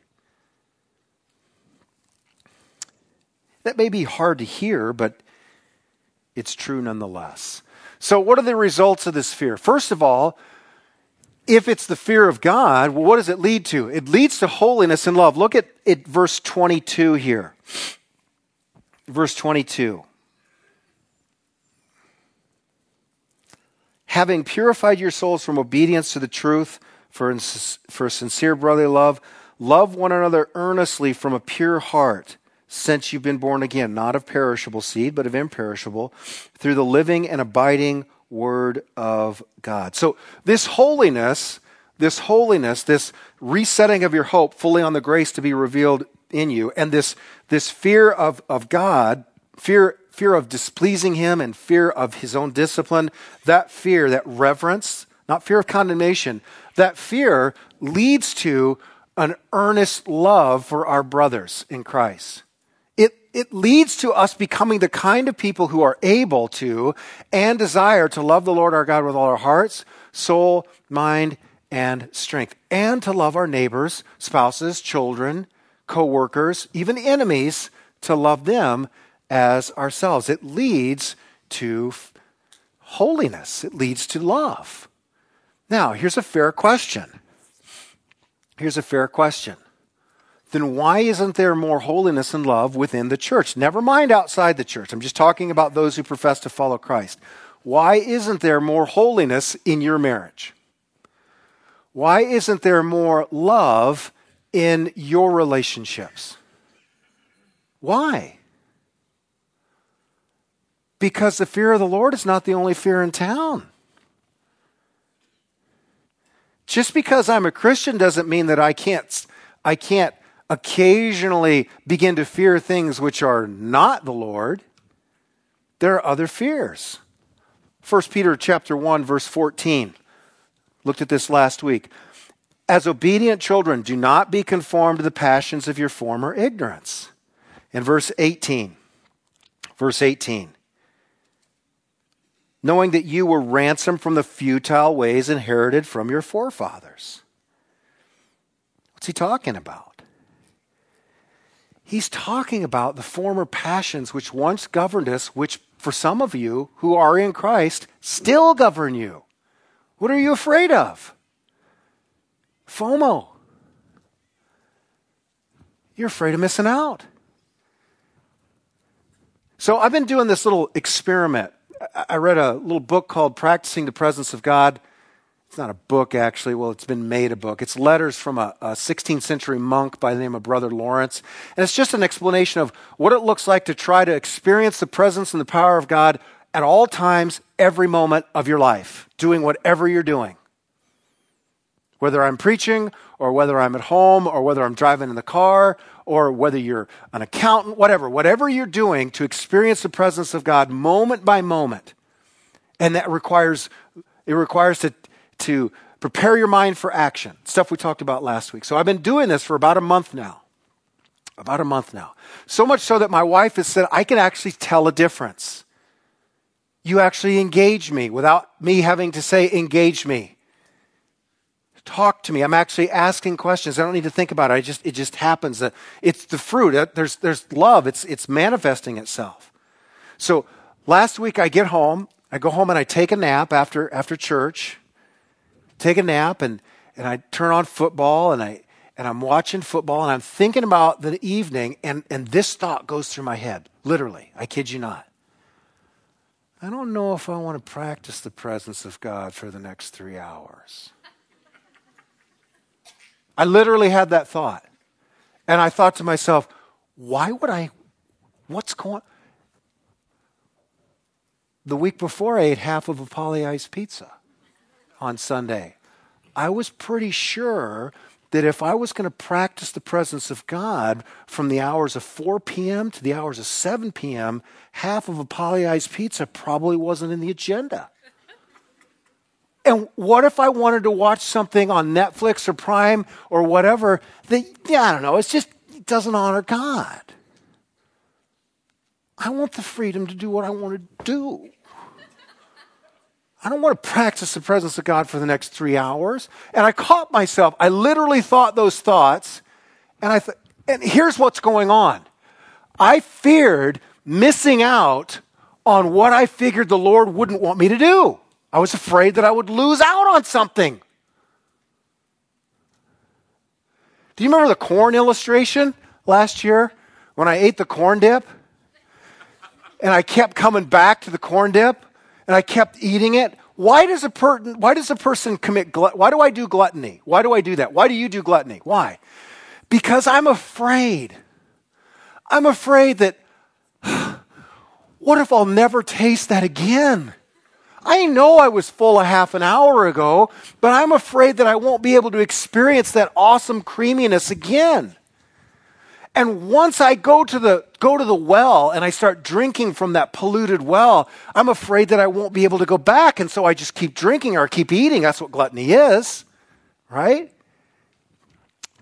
That 3.63 3.77
may 3.77 3.89
be 3.89 4.03
hard 4.03 4.37
to 4.39 4.45
hear, 4.45 4.93
but 4.93 5.21
it's 6.35 6.53
true 6.53 6.81
nonetheless. 6.81 7.61
So, 7.99 8.19
what 8.19 8.37
are 8.37 8.43
the 8.43 8.55
results 8.55 9.07
of 9.07 9.13
this 9.13 9.33
fear? 9.33 9.57
First 9.57 9.91
of 9.91 10.03
all, 10.03 10.37
if 11.47 11.67
it's 11.67 11.87
the 11.87 11.95
fear 11.95 12.27
of 12.27 12.41
God, 12.41 12.91
well, 12.91 13.03
what 13.03 13.17
does 13.17 13.29
it 13.29 13.39
lead 13.39 13.65
to? 13.65 13.89
It 13.89 14.07
leads 14.07 14.39
to 14.39 14.47
holiness 14.47 15.07
and 15.07 15.15
love. 15.15 15.37
Look 15.37 15.55
at, 15.55 15.67
at 15.87 16.07
verse 16.07 16.39
22 16.39 17.13
here 17.13 17.55
verse 19.07 19.35
22. 19.35 20.03
Having 24.07 24.45
purified 24.45 24.99
your 24.99 25.11
souls 25.11 25.43
from 25.43 25.59
obedience 25.59 26.13
to 26.13 26.19
the 26.19 26.27
truth 26.27 26.79
for, 27.09 27.37
for 27.89 28.09
sincere 28.09 28.55
brotherly 28.55 28.87
love, 28.87 29.19
love 29.59 29.95
one 29.95 30.11
another 30.11 30.49
earnestly 30.55 31.13
from 31.13 31.33
a 31.33 31.39
pure 31.39 31.79
heart, 31.79 32.37
since 32.67 33.11
you've 33.11 33.21
been 33.21 33.37
born 33.37 33.61
again, 33.61 33.93
not 33.93 34.15
of 34.15 34.25
perishable 34.25 34.81
seed, 34.81 35.15
but 35.15 35.27
of 35.27 35.35
imperishable, 35.35 36.13
through 36.57 36.75
the 36.75 36.85
living 36.85 37.27
and 37.27 37.41
abiding 37.41 38.05
word 38.29 38.83
of 38.97 39.43
God. 39.61 39.95
So, 39.95 40.17
this 40.43 40.65
holiness, 40.65 41.59
this 41.97 42.19
holiness, 42.19 42.83
this 42.83 43.13
resetting 43.39 44.03
of 44.03 44.13
your 44.13 44.23
hope 44.23 44.53
fully 44.53 44.81
on 44.81 44.93
the 44.93 45.01
grace 45.01 45.31
to 45.33 45.41
be 45.41 45.53
revealed 45.53 46.05
in 46.35 46.49
you. 46.49 46.71
And 46.75 46.91
this, 46.91 47.15
this 47.47 47.69
fear 47.69 48.11
of, 48.11 48.41
of 48.49 48.69
God, 48.69 49.23
fear, 49.55 49.97
fear 50.11 50.33
of 50.33 50.49
displeasing 50.49 51.15
Him 51.15 51.41
and 51.41 51.55
fear 51.55 51.89
of 51.89 52.15
His 52.15 52.35
own 52.35 52.51
discipline, 52.51 53.09
that 53.45 53.71
fear, 53.71 54.09
that 54.09 54.25
reverence, 54.25 55.07
not 55.27 55.43
fear 55.43 55.59
of 55.59 55.67
condemnation, 55.67 56.41
that 56.75 56.97
fear 56.97 57.53
leads 57.79 58.33
to 58.35 58.77
an 59.17 59.35
earnest 59.53 60.07
love 60.07 60.65
for 60.65 60.85
our 60.85 61.03
brothers 61.03 61.65
in 61.69 61.83
Christ. 61.83 62.43
It, 62.97 63.15
it 63.33 63.53
leads 63.53 63.95
to 63.97 64.11
us 64.11 64.33
becoming 64.33 64.79
the 64.79 64.89
kind 64.89 65.27
of 65.29 65.37
people 65.37 65.69
who 65.69 65.81
are 65.81 65.97
able 66.03 66.47
to 66.49 66.95
and 67.31 67.57
desire 67.57 68.09
to 68.09 68.21
love 68.21 68.45
the 68.45 68.53
Lord 68.53 68.73
our 68.73 68.85
God 68.85 69.05
with 69.05 69.15
all 69.15 69.25
our 69.25 69.37
hearts, 69.37 69.85
soul, 70.11 70.67
mind, 70.89 71.37
and 71.71 72.09
strength, 72.11 72.55
and 72.69 73.01
to 73.03 73.11
love 73.11 73.35
our 73.35 73.47
neighbors, 73.47 74.03
spouses, 74.17 74.81
children, 74.81 75.47
coworkers, 75.87 76.67
even 76.73 76.97
enemies, 76.97 77.69
to 78.01 78.15
love 78.15 78.45
them 78.45 78.87
as 79.29 79.71
ourselves. 79.71 80.29
It 80.29 80.43
leads 80.43 81.15
to 81.49 81.93
holiness, 82.79 83.63
it 83.63 83.73
leads 83.73 84.07
to 84.07 84.19
love. 84.19 84.87
Now, 85.69 85.93
here's 85.93 86.17
a 86.17 86.21
fair 86.21 86.51
question. 86.51 87.19
Here's 88.57 88.77
a 88.77 88.81
fair 88.81 89.07
question. 89.07 89.57
Then 90.51 90.75
why 90.75 90.99
isn't 90.99 91.35
there 91.35 91.55
more 91.55 91.79
holiness 91.79 92.33
and 92.33 92.45
love 92.45 92.75
within 92.75 93.09
the 93.09 93.17
church? 93.17 93.57
Never 93.57 93.81
mind 93.81 94.11
outside 94.11 94.57
the 94.57 94.63
church. 94.63 94.93
I'm 94.93 95.01
just 95.01 95.15
talking 95.15 95.51
about 95.51 95.73
those 95.73 95.95
who 95.95 96.03
profess 96.03 96.39
to 96.41 96.49
follow 96.49 96.77
Christ. 96.77 97.19
Why 97.63 97.95
isn't 97.95 98.41
there 98.41 98.61
more 98.61 98.85
holiness 98.85 99.55
in 99.65 99.81
your 99.81 99.97
marriage? 99.97 100.53
Why 101.93 102.21
isn't 102.21 102.61
there 102.61 102.83
more 102.83 103.27
love 103.31 104.13
in 104.55 104.89
your 104.95 105.31
relationships. 105.31 106.37
Why? 107.81 108.37
Because 110.97 111.37
the 111.37 111.45
fear 111.45 111.73
of 111.73 111.79
the 111.79 111.85
Lord 111.85 112.13
is 112.13 112.25
not 112.25 112.45
the 112.45 112.53
only 112.53 112.73
fear 112.73 113.03
in 113.03 113.11
town. 113.11 113.67
Just 116.65 116.93
because 116.93 117.27
I'm 117.27 117.45
a 117.45 117.51
Christian 117.51 117.97
doesn't 117.97 118.29
mean 118.29 118.45
that 118.45 118.57
I 118.57 118.71
can't 118.71 119.27
I 119.65 119.75
can't 119.75 120.15
occasionally 120.49 121.69
begin 121.85 122.15
to 122.15 122.23
fear 122.23 122.57
things 122.57 123.01
which 123.01 123.21
are 123.21 123.45
not 123.47 124.05
the 124.05 124.13
Lord. 124.13 124.63
There 125.79 125.95
are 125.95 126.05
other 126.05 126.27
fears. 126.27 126.99
1 127.87 128.03
Peter 128.09 128.37
chapter 128.37 128.77
1 128.77 129.03
verse 129.03 129.27
14. 129.27 129.95
Looked 130.85 131.01
at 131.01 131.09
this 131.09 131.29
last 131.29 131.61
week. 131.61 131.89
As 132.67 132.87
obedient 132.87 133.41
children, 133.41 133.83
do 133.83 133.95
not 133.95 134.31
be 134.31 134.43
conformed 134.43 134.97
to 134.99 135.03
the 135.03 135.11
passions 135.11 135.67
of 135.67 135.77
your 135.77 135.89
former 135.89 136.33
ignorance. 136.33 137.11
In 137.71 137.83
verse 137.83 138.11
18, 138.17 138.75
verse 139.77 140.01
18, 140.01 140.49
knowing 142.63 142.91
that 142.91 143.05
you 143.05 143.25
were 143.25 143.41
ransomed 143.41 144.01
from 144.01 144.15
the 144.15 144.23
futile 144.23 144.95
ways 144.95 145.29
inherited 145.29 145.85
from 145.85 146.09
your 146.09 146.21
forefathers. 146.21 147.21
What's 148.93 149.07
he 149.07 149.13
talking 149.13 149.55
about? 149.55 150.01
He's 151.83 152.09
talking 152.09 152.63
about 152.63 152.95
the 152.95 153.03
former 153.03 153.45
passions 153.45 154.13
which 154.13 154.33
once 154.33 154.65
governed 154.65 155.07
us, 155.07 155.35
which 155.35 155.59
for 155.77 155.91
some 155.91 156.21
of 156.21 156.33
you 156.33 156.69
who 156.77 156.95
are 156.95 157.19
in 157.19 157.31
Christ 157.31 157.87
still 158.01 158.55
govern 158.55 158.95
you. 158.95 159.23
What 159.97 160.09
are 160.09 160.19
you 160.19 160.31
afraid 160.31 160.71
of? 160.71 161.14
FOMO. 162.67 163.27
You're 165.95 166.07
afraid 166.07 166.33
of 166.33 166.39
missing 166.39 166.67
out. 166.67 167.05
So 169.57 169.77
I've 169.77 169.91
been 169.91 170.05
doing 170.05 170.27
this 170.27 170.45
little 170.45 170.69
experiment. 170.75 171.53
I 172.09 172.17
read 172.17 172.37
a 172.37 172.53
little 172.53 172.79
book 172.79 173.07
called 173.07 173.35
Practicing 173.35 173.85
the 173.85 173.91
Presence 173.91 174.33
of 174.33 174.41
God 174.41 174.79
it's 175.55 175.57
not 175.57 175.69
a 175.69 175.73
book, 175.73 176.13
actually. 176.13 176.53
Well, 176.53 176.71
it's 176.71 176.83
been 176.83 177.07
made 177.07 177.31
a 177.31 177.37
book. 177.37 177.61
It's 177.61 177.79
letters 177.79 178.17
from 178.17 178.37
a, 178.37 178.53
a 178.59 178.71
16th 178.71 179.21
century 179.21 179.57
monk 179.57 180.01
by 180.01 180.13
the 180.13 180.19
name 180.19 180.35
of 180.35 180.43
Brother 180.43 180.69
Lawrence. 180.69 181.23
And 181.55 181.63
it's 181.63 181.73
just 181.73 181.93
an 181.93 182.03
explanation 182.03 182.59
of 182.59 182.71
what 182.97 183.13
it 183.13 183.19
looks 183.19 183.47
like 183.47 183.63
to 183.65 183.73
try 183.73 184.03
to 184.03 184.13
experience 184.13 184.81
the 184.81 184.85
presence 184.85 185.33
and 185.33 185.39
the 185.39 185.45
power 185.45 185.77
of 185.77 185.87
God 185.87 186.19
at 186.53 186.61
all 186.61 186.87
times, 186.87 187.39
every 187.57 187.87
moment 187.87 188.25
of 188.35 188.49
your 188.49 188.59
life, 188.59 189.09
doing 189.17 189.43
whatever 189.43 189.87
you're 189.87 190.03
doing. 190.03 190.35
Whether 192.05 192.23
I'm 192.23 192.37
preaching, 192.37 192.91
or 193.17 193.33
whether 193.33 193.59
I'm 193.59 193.73
at 193.73 193.81
home, 193.81 194.27
or 194.27 194.43
whether 194.43 194.63
I'm 194.63 194.75
driving 194.75 195.09
in 195.09 195.15
the 195.15 195.23
car, 195.23 195.75
or 196.05 196.31
whether 196.31 196.59
you're 196.59 196.87
an 197.11 197.23
accountant, 197.23 197.77
whatever, 197.79 198.07
whatever 198.07 198.47
you're 198.47 198.67
doing 198.67 199.09
to 199.09 199.23
experience 199.23 199.81
the 199.81 199.89
presence 199.89 200.35
of 200.35 200.43
God 200.43 200.69
moment 200.69 201.25
by 201.25 201.41
moment. 201.41 201.95
And 202.79 202.93
that 202.93 203.09
requires, 203.09 203.71
it 204.27 204.33
requires 204.33 204.77
to 204.79 204.93
to 205.39 205.71
prepare 205.99 206.37
your 206.37 206.47
mind 206.47 206.77
for 206.77 206.93
action, 206.93 207.37
stuff 207.45 207.71
we 207.71 207.77
talked 207.77 208.01
about 208.01 208.23
last 208.23 208.53
week. 208.53 208.65
So 208.65 208.77
I've 208.77 208.85
been 208.85 209.01
doing 209.01 209.29
this 209.29 209.43
for 209.43 209.55
about 209.55 209.77
a 209.77 209.81
month 209.81 210.13
now. 210.13 210.41
About 211.37 211.59
a 211.59 211.65
month 211.65 211.93
now. 211.93 212.13
So 212.45 212.65
much 212.65 212.81
so 212.81 212.99
that 212.99 213.09
my 213.09 213.23
wife 213.23 213.55
has 213.55 213.67
said, 213.67 213.87
I 213.91 214.03
can 214.03 214.17
actually 214.17 214.53
tell 214.53 214.87
a 214.87 214.91
difference. 214.91 215.65
You 216.83 216.99
actually 216.99 217.39
engage 217.39 217.91
me 217.91 218.09
without 218.09 218.49
me 218.61 218.81
having 218.81 219.11
to 219.13 219.21
say, 219.21 219.51
engage 219.51 220.05
me. 220.05 220.34
Talk 221.85 222.23
to 222.23 222.33
me. 222.33 222.41
I'm 222.41 222.53
actually 222.53 222.89
asking 222.89 223.37
questions. 223.37 223.79
I 223.79 223.83
don't 223.83 223.93
need 223.93 224.03
to 224.03 224.09
think 224.09 224.31
about 224.31 224.51
it. 224.51 224.55
I 224.55 224.61
just, 224.61 224.85
it 224.85 224.93
just 224.93 225.17
happens. 225.17 225.59
that 225.59 225.73
It's 226.01 226.25
the 226.25 226.37
fruit. 226.37 226.75
Uh, 226.75 226.87
there's, 226.95 227.17
there's 227.17 227.51
love. 227.53 227.87
It's, 227.87 228.03
it's 228.05 228.27
manifesting 228.27 228.97
itself. 228.97 229.51
So 230.17 230.45
last 230.87 231.19
week 231.19 231.37
I 231.39 231.47
get 231.47 231.67
home. 231.67 232.09
I 232.31 232.39
go 232.39 232.49
home 232.49 232.69
and 232.69 232.79
I 232.79 232.83
take 232.83 233.11
a 233.11 233.15
nap 233.15 233.53
after, 233.53 233.93
after 233.93 234.15
church 234.15 234.79
take 235.77 235.97
a 235.97 236.03
nap 236.03 236.41
and, 236.41 236.61
and 236.95 237.07
I 237.07 237.17
turn 237.31 237.51
on 237.51 237.65
football 237.65 238.31
and 238.31 238.41
I 238.41 238.61
and 238.97 239.09
I'm 239.09 239.19
watching 239.19 239.59
football 239.59 240.03
and 240.03 240.11
I'm 240.11 240.21
thinking 240.21 240.63
about 240.63 241.01
the 241.01 241.19
evening 241.21 241.75
and, 241.83 242.03
and 242.09 242.29
this 242.29 242.55
thought 242.55 242.87
goes 242.87 243.09
through 243.09 243.25
my 243.25 243.35
head. 243.35 243.67
Literally. 243.83 244.31
I 244.37 244.45
kid 244.45 244.69
you 244.69 244.79
not. 244.79 245.05
I 246.61 246.69
don't 246.69 246.93
know 246.93 247.13
if 247.13 247.27
I 247.27 247.35
want 247.35 247.63
to 247.63 247.71
practice 247.71 248.21
the 248.21 248.31
presence 248.31 248.85
of 248.85 249.01
God 249.01 249.33
for 249.33 249.51
the 249.51 249.59
next 249.59 249.89
three 249.89 250.17
hours. 250.17 250.91
I 253.37 253.45
literally 253.45 253.89
had 253.89 254.09
that 254.09 254.27
thought. 254.27 254.65
And 255.47 255.61
I 255.61 255.69
thought 255.69 255.95
to 255.97 256.03
myself, 256.03 256.47
why 256.95 257.31
would 257.31 257.49
I? 257.49 257.69
What's 258.47 258.73
going 258.73 259.01
The 261.65 261.75
week 261.75 261.97
before, 261.97 262.39
I 262.39 262.43
ate 262.43 262.59
half 262.59 262.87
of 262.87 262.99
a 262.99 263.05
Polly 263.05 263.45
Ice 263.45 263.67
pizza 263.67 264.11
on 264.99 265.17
Sunday. 265.17 265.75
I 266.35 266.49
was 266.49 266.69
pretty 266.69 267.11
sure 267.11 267.93
that 268.31 268.43
if 268.43 268.61
I 268.61 268.73
was 268.73 268.91
going 268.91 269.09
to 269.09 269.11
practice 269.11 269.71
the 269.71 269.79
presence 269.79 270.29
of 270.29 270.45
God 270.47 271.03
from 271.25 271.47
the 271.47 271.61
hours 271.61 271.95
of 271.95 272.03
4 272.03 272.39
p.m. 272.39 272.91
to 272.91 273.01
the 273.01 273.13
hours 273.13 273.39
of 273.39 273.45
7 273.45 273.91
p.m., 273.91 274.41
half 274.73 275.07
of 275.07 275.19
a 275.19 275.25
polyized 275.25 275.93
pizza 275.93 276.27
probably 276.27 276.75
wasn't 276.75 277.13
in 277.13 277.21
the 277.21 277.31
agenda. 277.31 277.89
And 279.65 279.89
what 279.95 280.23
if 280.23 280.39
I 280.39 280.49
wanted 280.49 280.83
to 280.83 280.91
watch 280.91 281.21
something 281.21 281.71
on 281.71 281.93
Netflix 281.93 282.47
or 282.47 282.53
Prime 282.53 283.05
or 283.29 283.43
whatever 283.43 283.99
that, 284.27 284.45
yeah, 284.69 284.83
I 284.83 284.91
don't 284.91 285.01
know, 285.01 285.17
it's 285.17 285.31
just, 285.31 285.49
it 285.73 285.85
doesn't 285.85 286.13
honor 286.13 286.43
God. 286.43 287.01
I 289.17 289.29
want 289.29 289.53
the 289.53 289.61
freedom 289.61 290.07
to 290.07 290.13
do 290.13 290.29
what 290.29 290.45
I 290.45 290.49
want 290.49 290.75
to 290.97 291.03
do. 291.03 291.49
I 293.43 293.49
don't 293.49 293.61
want 293.61 293.81
to 293.81 293.89
practice 293.89 294.33
the 294.33 294.41
presence 294.41 294.77
of 294.77 294.85
God 294.85 295.07
for 295.07 295.19
the 295.19 295.25
next 295.25 295.49
three 295.49 295.77
hours. 295.77 296.29
And 296.53 296.65
I 296.65 296.71
caught 296.71 297.11
myself. 297.11 297.53
I 297.59 297.69
literally 297.69 298.21
thought 298.21 298.55
those 298.55 298.79
thoughts. 298.79 299.41
And 300.01 300.11
I 300.11 300.19
th- 300.19 300.37
and 300.67 300.83
here's 300.83 301.19
what's 301.19 301.39
going 301.39 301.69
on. 301.69 302.01
I 302.79 302.99
feared 302.99 303.79
missing 304.03 304.63
out 304.63 305.19
on 305.65 305.93
what 305.93 306.11
I 306.11 306.25
figured 306.25 306.69
the 306.69 306.77
Lord 306.77 307.13
wouldn't 307.13 307.41
want 307.41 307.59
me 307.59 307.67
to 307.67 307.77
do. 307.77 308.19
I 308.55 308.59
was 308.59 308.73
afraid 308.73 309.15
that 309.15 309.25
I 309.25 309.31
would 309.31 309.49
lose 309.49 309.81
out 309.81 310.15
on 310.15 310.23
something. 310.23 310.81
Do 314.15 314.23
you 314.23 314.29
remember 314.29 314.47
the 314.47 314.55
corn 314.55 314.95
illustration 314.95 315.73
last 316.05 316.45
year 316.45 316.71
when 317.15 317.27
I 317.27 317.35
ate 317.35 317.57
the 317.57 317.65
corn 317.65 317.99
dip? 317.99 318.25
And 319.81 319.91
I 319.91 320.01
kept 320.01 320.37
coming 320.37 320.63
back 320.63 321.01
to 321.01 321.11
the 321.11 321.17
corn 321.17 321.51
dip? 321.51 321.85
and 322.27 322.33
I 322.33 322.41
kept 322.41 322.81
eating 322.81 323.15
it. 323.15 323.37
Why 323.57 323.85
does 323.85 324.05
a, 324.05 324.09
per- 324.09 324.39
why 324.39 324.73
does 324.73 324.89
a 324.89 324.95
person 324.95 325.35
commit 325.35 325.75
Why 325.75 326.09
do 326.09 326.21
I 326.21 326.29
do 326.29 326.47
gluttony? 326.47 327.01
Why 327.03 327.23
do 327.23 327.33
I 327.33 327.41
do 327.41 327.57
that? 327.57 327.73
Why 327.73 327.89
do 327.89 327.93
you 327.93 328.07
do 328.07 328.23
gluttony? 328.23 328.61
Why? 328.63 328.99
Because 329.67 330.07
I'm 330.07 330.27
afraid. 330.27 331.13
I'm 332.31 332.45
afraid 332.45 332.99
that, 332.99 333.19
what 334.99 335.17
if 335.17 335.33
I'll 335.33 335.45
never 335.45 335.83
taste 335.83 336.29
that 336.29 336.45
again? 336.45 337.13
I 337.85 338.07
know 338.07 338.39
I 338.39 338.47
was 338.47 338.69
full 338.69 338.99
a 338.99 339.05
half 339.05 339.35
an 339.35 339.43
hour 339.43 339.87
ago, 339.87 340.31
but 340.59 340.71
I'm 340.71 340.91
afraid 340.91 341.37
that 341.37 341.45
I 341.45 341.55
won't 341.55 341.83
be 341.83 341.95
able 341.95 342.09
to 342.11 342.17
experience 342.17 342.91
that 342.91 343.11
awesome 343.15 343.61
creaminess 343.61 344.31
again. 344.31 344.95
And 346.15 346.49
once 346.49 346.81
I 346.81 346.95
go 346.95 347.25
to 347.25 347.37
the 347.37 347.65
go 347.79 347.97
to 347.97 348.05
the 348.05 348.15
well 348.15 348.71
and 348.71 348.83
I 348.85 348.89
start 348.89 349.21
drinking 349.21 349.73
from 349.73 349.93
that 349.93 350.13
polluted 350.13 350.61
well, 350.61 351.09
I'm 351.35 351.49
afraid 351.49 351.89
that 351.89 351.99
I 351.99 352.07
won't 352.07 352.33
be 352.33 352.45
able 352.45 352.57
to 352.57 352.65
go 352.65 352.77
back 352.77 353.19
and 353.19 353.29
so 353.29 353.45
I 353.45 353.53
just 353.53 353.75
keep 353.75 353.93
drinking 353.93 354.37
or 354.37 354.47
keep 354.47 354.71
eating. 354.71 355.01
That's 355.01 355.21
what 355.21 355.31
gluttony 355.31 355.73
is. 355.73 356.23
Right? 356.89 357.31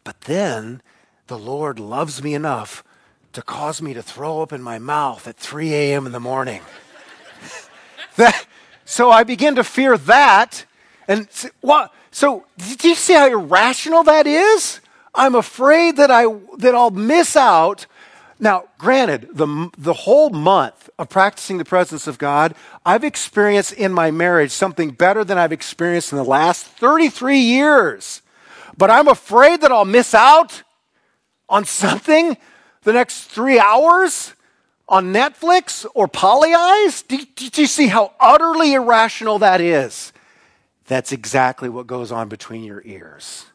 But 0.03 0.21
then 0.21 0.81
the 1.27 1.39
Lord 1.39 1.79
loves 1.79 2.21
me 2.21 2.35
enough 2.35 2.83
to 3.33 3.41
cause 3.41 3.81
me 3.81 3.93
to 3.95 4.03
throw 4.03 4.41
up 4.41 4.53
in 4.53 4.61
my 4.61 4.77
mouth 4.77 5.27
at 5.27 5.37
3 5.37 5.73
a.m. 5.73 6.05
in 6.05 6.11
the 6.11 6.19
morning. 6.19 6.61
that, 8.17 8.45
so 8.85 9.11
I 9.11 9.23
begin 9.23 9.55
to 9.55 9.63
fear 9.63 9.97
that. 9.97 10.65
And 11.07 11.27
what? 11.61 11.93
So, 12.11 12.45
do 12.57 12.89
you 12.89 12.95
see 12.95 13.13
how 13.13 13.27
irrational 13.27 14.03
that 14.03 14.27
is? 14.27 14.79
I'm 15.15 15.35
afraid 15.35 15.97
that, 15.97 16.11
I, 16.11 16.25
that 16.57 16.75
I'll 16.75 16.91
miss 16.91 17.35
out. 17.35 17.85
Now, 18.39 18.65
granted, 18.77 19.29
the, 19.31 19.69
the 19.77 19.93
whole 19.93 20.29
month 20.29 20.89
of 20.97 21.09
practicing 21.09 21.59
the 21.59 21.65
presence 21.65 22.07
of 22.07 22.17
God, 22.17 22.55
I've 22.85 23.03
experienced 23.03 23.73
in 23.73 23.93
my 23.93 24.11
marriage 24.11 24.51
something 24.51 24.91
better 24.91 25.23
than 25.23 25.37
I've 25.37 25.51
experienced 25.51 26.11
in 26.11 26.17
the 26.17 26.23
last 26.23 26.65
33 26.65 27.37
years. 27.37 28.21
But 28.77 28.89
I'm 28.89 29.07
afraid 29.07 29.61
that 29.61 29.71
I'll 29.71 29.85
miss 29.85 30.13
out 30.13 30.63
on 31.47 31.65
something 31.65 32.37
the 32.83 32.93
next 32.93 33.25
three 33.25 33.59
hours 33.59 34.33
on 34.93 35.11
Netflix 35.11 35.87
or 35.95 36.07
Polyeyes. 36.07 37.05
Do, 37.07 37.17
do 37.49 37.61
you 37.61 37.67
see 37.67 37.87
how 37.87 38.13
utterly 38.19 38.73
irrational 38.73 39.39
that 39.39 39.59
is? 39.59 40.13
That's 40.85 41.11
exactly 41.11 41.67
what 41.67 41.87
goes 41.87 42.11
on 42.11 42.29
between 42.29 42.63
your 42.63 42.81
ears 42.85 43.45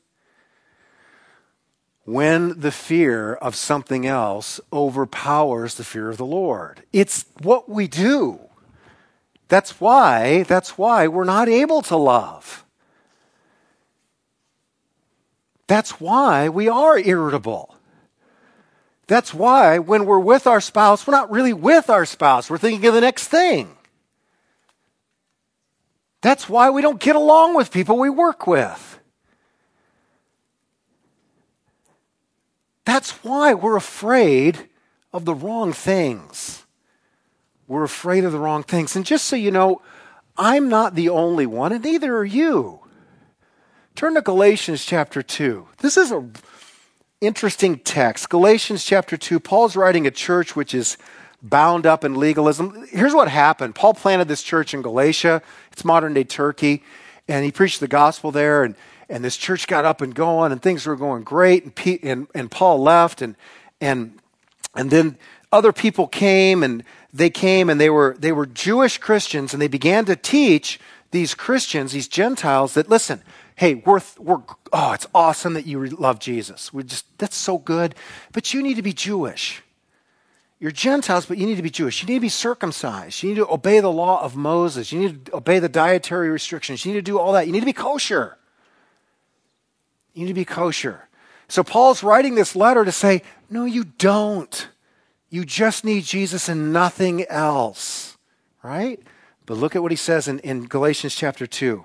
when 2.05 2.59
the 2.59 2.73
fear 2.73 3.35
of 3.35 3.55
something 3.55 4.07
else 4.07 4.61
overpowers 4.73 5.75
the 5.75 5.85
fear 5.85 6.09
of 6.09 6.17
the 6.17 6.25
Lord. 6.25 6.83
It's 6.91 7.27
what 7.43 7.69
we 7.69 7.87
do. 7.87 8.41
That's 9.49 9.79
why, 9.79 10.45
that's 10.45 10.79
why 10.79 11.07
we're 11.07 11.25
not 11.25 11.51
able 11.51 11.83
to 11.83 11.97
love. 11.97 12.65
That's 15.67 16.01
why 16.01 16.49
we 16.49 16.67
are 16.67 16.99
irritable. 16.99 17.78
That's 19.09 19.33
why 19.33 19.79
when 19.79 20.05
we're 20.05 20.19
with 20.19 20.47
our 20.47 20.61
spouse, 20.61 21.07
we're 21.07 21.13
not 21.13 21.31
really 21.31 21.55
with 21.55 21.91
our 21.91 22.05
spouse. 22.05 22.49
We're 22.49 22.59
thinking 22.59 22.87
of 22.87 22.95
the 22.95 23.01
next 23.01 23.29
thing. 23.29 23.75
That's 26.21 26.49
why 26.49 26.69
we 26.71 26.83
don't 26.83 27.01
get 27.01 27.17
along 27.17 27.57
with 27.57 27.73
people 27.73 27.99
we 27.99 28.11
work 28.11 28.47
with. 28.47 29.01
That's 32.85 33.11
why 33.25 33.55
we're 33.55 33.77
afraid 33.77 34.69
of 35.13 35.25
the 35.25 35.35
wrong 35.35 35.73
things. 35.73 36.67
We're 37.67 37.85
afraid 37.85 38.25
of 38.25 38.33
the 38.33 38.39
wrong 38.39 38.63
things. 38.63 38.95
And 38.95 39.07
just 39.07 39.25
so 39.25 39.37
you 39.37 39.51
know, 39.51 39.81
I'm 40.37 40.69
not 40.69 40.95
the 40.95 41.09
only 41.09 41.47
one, 41.47 41.73
and 41.73 41.83
neither 41.83 42.15
are 42.17 42.25
you. 42.25 42.81
Turn 43.95 44.15
to 44.15 44.23
Galatians 44.23 44.85
chapter 44.85 45.23
2. 45.23 45.67
This 45.79 45.97
is 45.97 46.13
a 46.13 46.29
interesting 47.21 47.79
text. 47.79 48.29
Galatians 48.29 48.85
chapter 48.85 49.17
2, 49.17 49.41
Paul's 49.41 49.77
writing 49.77 50.07
a 50.07 50.11
church 50.11 50.55
which 50.55 50.73
is 50.73 50.97
bound 51.43 51.87
up 51.87 52.05
in 52.05 52.15
legalism. 52.15 52.87
Here's 52.91 53.15
what 53.15 53.29
happened. 53.29 53.75
Paul 53.75 53.95
planted 53.95 54.29
this 54.29 54.43
church 54.43 54.73
in 54.75 54.83
Galatia, 54.83 55.43
it's 55.73 55.85
modern 55.85 56.15
day 56.15 56.25
Turkey, 56.25 56.83
and 57.27 57.45
he 57.45 57.51
preached 57.51 57.81
the 57.81 57.89
gospel 57.89 58.31
there, 58.31 58.63
and, 58.63 58.75
and 59.09 59.25
this 59.25 59.37
church 59.37 59.67
got 59.67 59.85
up 59.85 60.01
and 60.01 60.15
going, 60.15 60.53
and 60.53 60.63
things 60.63 60.87
were 60.87 60.97
going 60.97 61.25
great, 61.25 61.65
and, 61.65 61.99
and, 62.03 62.27
and 62.35 62.51
Paul 62.51 62.83
left, 62.83 63.21
and, 63.21 63.35
and, 63.81 64.19
and 64.75 64.91
then 64.91 65.17
other 65.53 65.73
people 65.73 66.07
came, 66.07 66.63
and 66.63 66.85
they 67.13 67.31
came, 67.31 67.69
and 67.69 67.81
they 67.81 67.91
were, 67.91 68.17
they 68.19 68.33
were 68.33 68.47
Jewish 68.47 68.99
Christians, 68.99 69.53
and 69.53 69.61
they 69.61 69.69
began 69.69 70.05
to 70.05 70.17
teach 70.17 70.79
these 71.11 71.35
Christians, 71.35 71.93
these 71.93 72.09
Gentiles, 72.09 72.75
that 72.75 72.89
listen, 72.89 73.23
hey, 73.59 73.75
we're, 73.75 74.01
we're, 74.21 74.41
oh, 74.73 74.93
it's 74.93 75.09
awesome 75.13 75.55
that 75.55 75.67
you 75.67 75.85
love 75.87 76.21
Jesus. 76.21 76.73
We 76.73 76.85
just, 76.85 77.07
that's 77.19 77.37
so 77.37 77.59
good. 77.59 77.97
But 78.33 78.55
you 78.55 78.63
need 78.63 78.77
to 78.77 78.83
be 78.83 78.93
Jewish. 78.93 79.63
You're 80.61 80.71
Gentiles, 80.71 81.27
but 81.27 81.39
you 81.39 81.47
need 81.47 81.57
to 81.57 81.63
be 81.63 81.69
Jewish. 81.69 82.01
You 82.01 82.07
need 82.07 82.15
to 82.15 82.21
be 82.21 82.29
circumcised. 82.29 83.21
You 83.21 83.31
need 83.31 83.37
to 83.37 83.49
obey 83.49 83.81
the 83.81 83.91
law 83.91 84.23
of 84.23 84.37
Moses. 84.37 84.93
You 84.93 85.01
need 85.01 85.27
to 85.27 85.37
obey 85.39 85.59
the 85.59 85.69
dietary 85.69 86.31
restrictions. 86.31 86.85
You 86.85 86.93
need 86.93 86.99
to 86.99 87.03
do 87.03 87.19
all 87.19 87.33
that. 87.33 87.49
You 87.49 87.53
need 87.53 87.59
to 87.59 87.67
be 87.67 87.73
kosher. 87.73 88.39
You 90.15 90.23
need 90.23 90.29
to 90.29 90.35
be 90.35 90.45
kosher. 90.45 91.09
So 91.49 91.65
Paul's 91.65 92.05
writing 92.05 92.37
this 92.37 92.55
letter 92.55 92.85
to 92.85 92.93
say, 92.93 93.23
no, 93.51 93.65
you 93.65 93.83
don't. 93.83 94.69
You 95.31 95.45
just 95.45 95.85
need 95.85 96.05
Jesus 96.05 96.49
and 96.49 96.73
nothing 96.73 97.25
else. 97.27 98.17
Right? 98.63 99.01
But 99.47 99.57
look 99.57 99.75
at 99.75 99.83
what 99.83 99.91
he 99.91 99.97
says 99.97 100.29
in, 100.29 100.39
in 100.41 100.67
Galatians 100.67 101.17
chapter 101.17 101.45
2. 101.45 101.85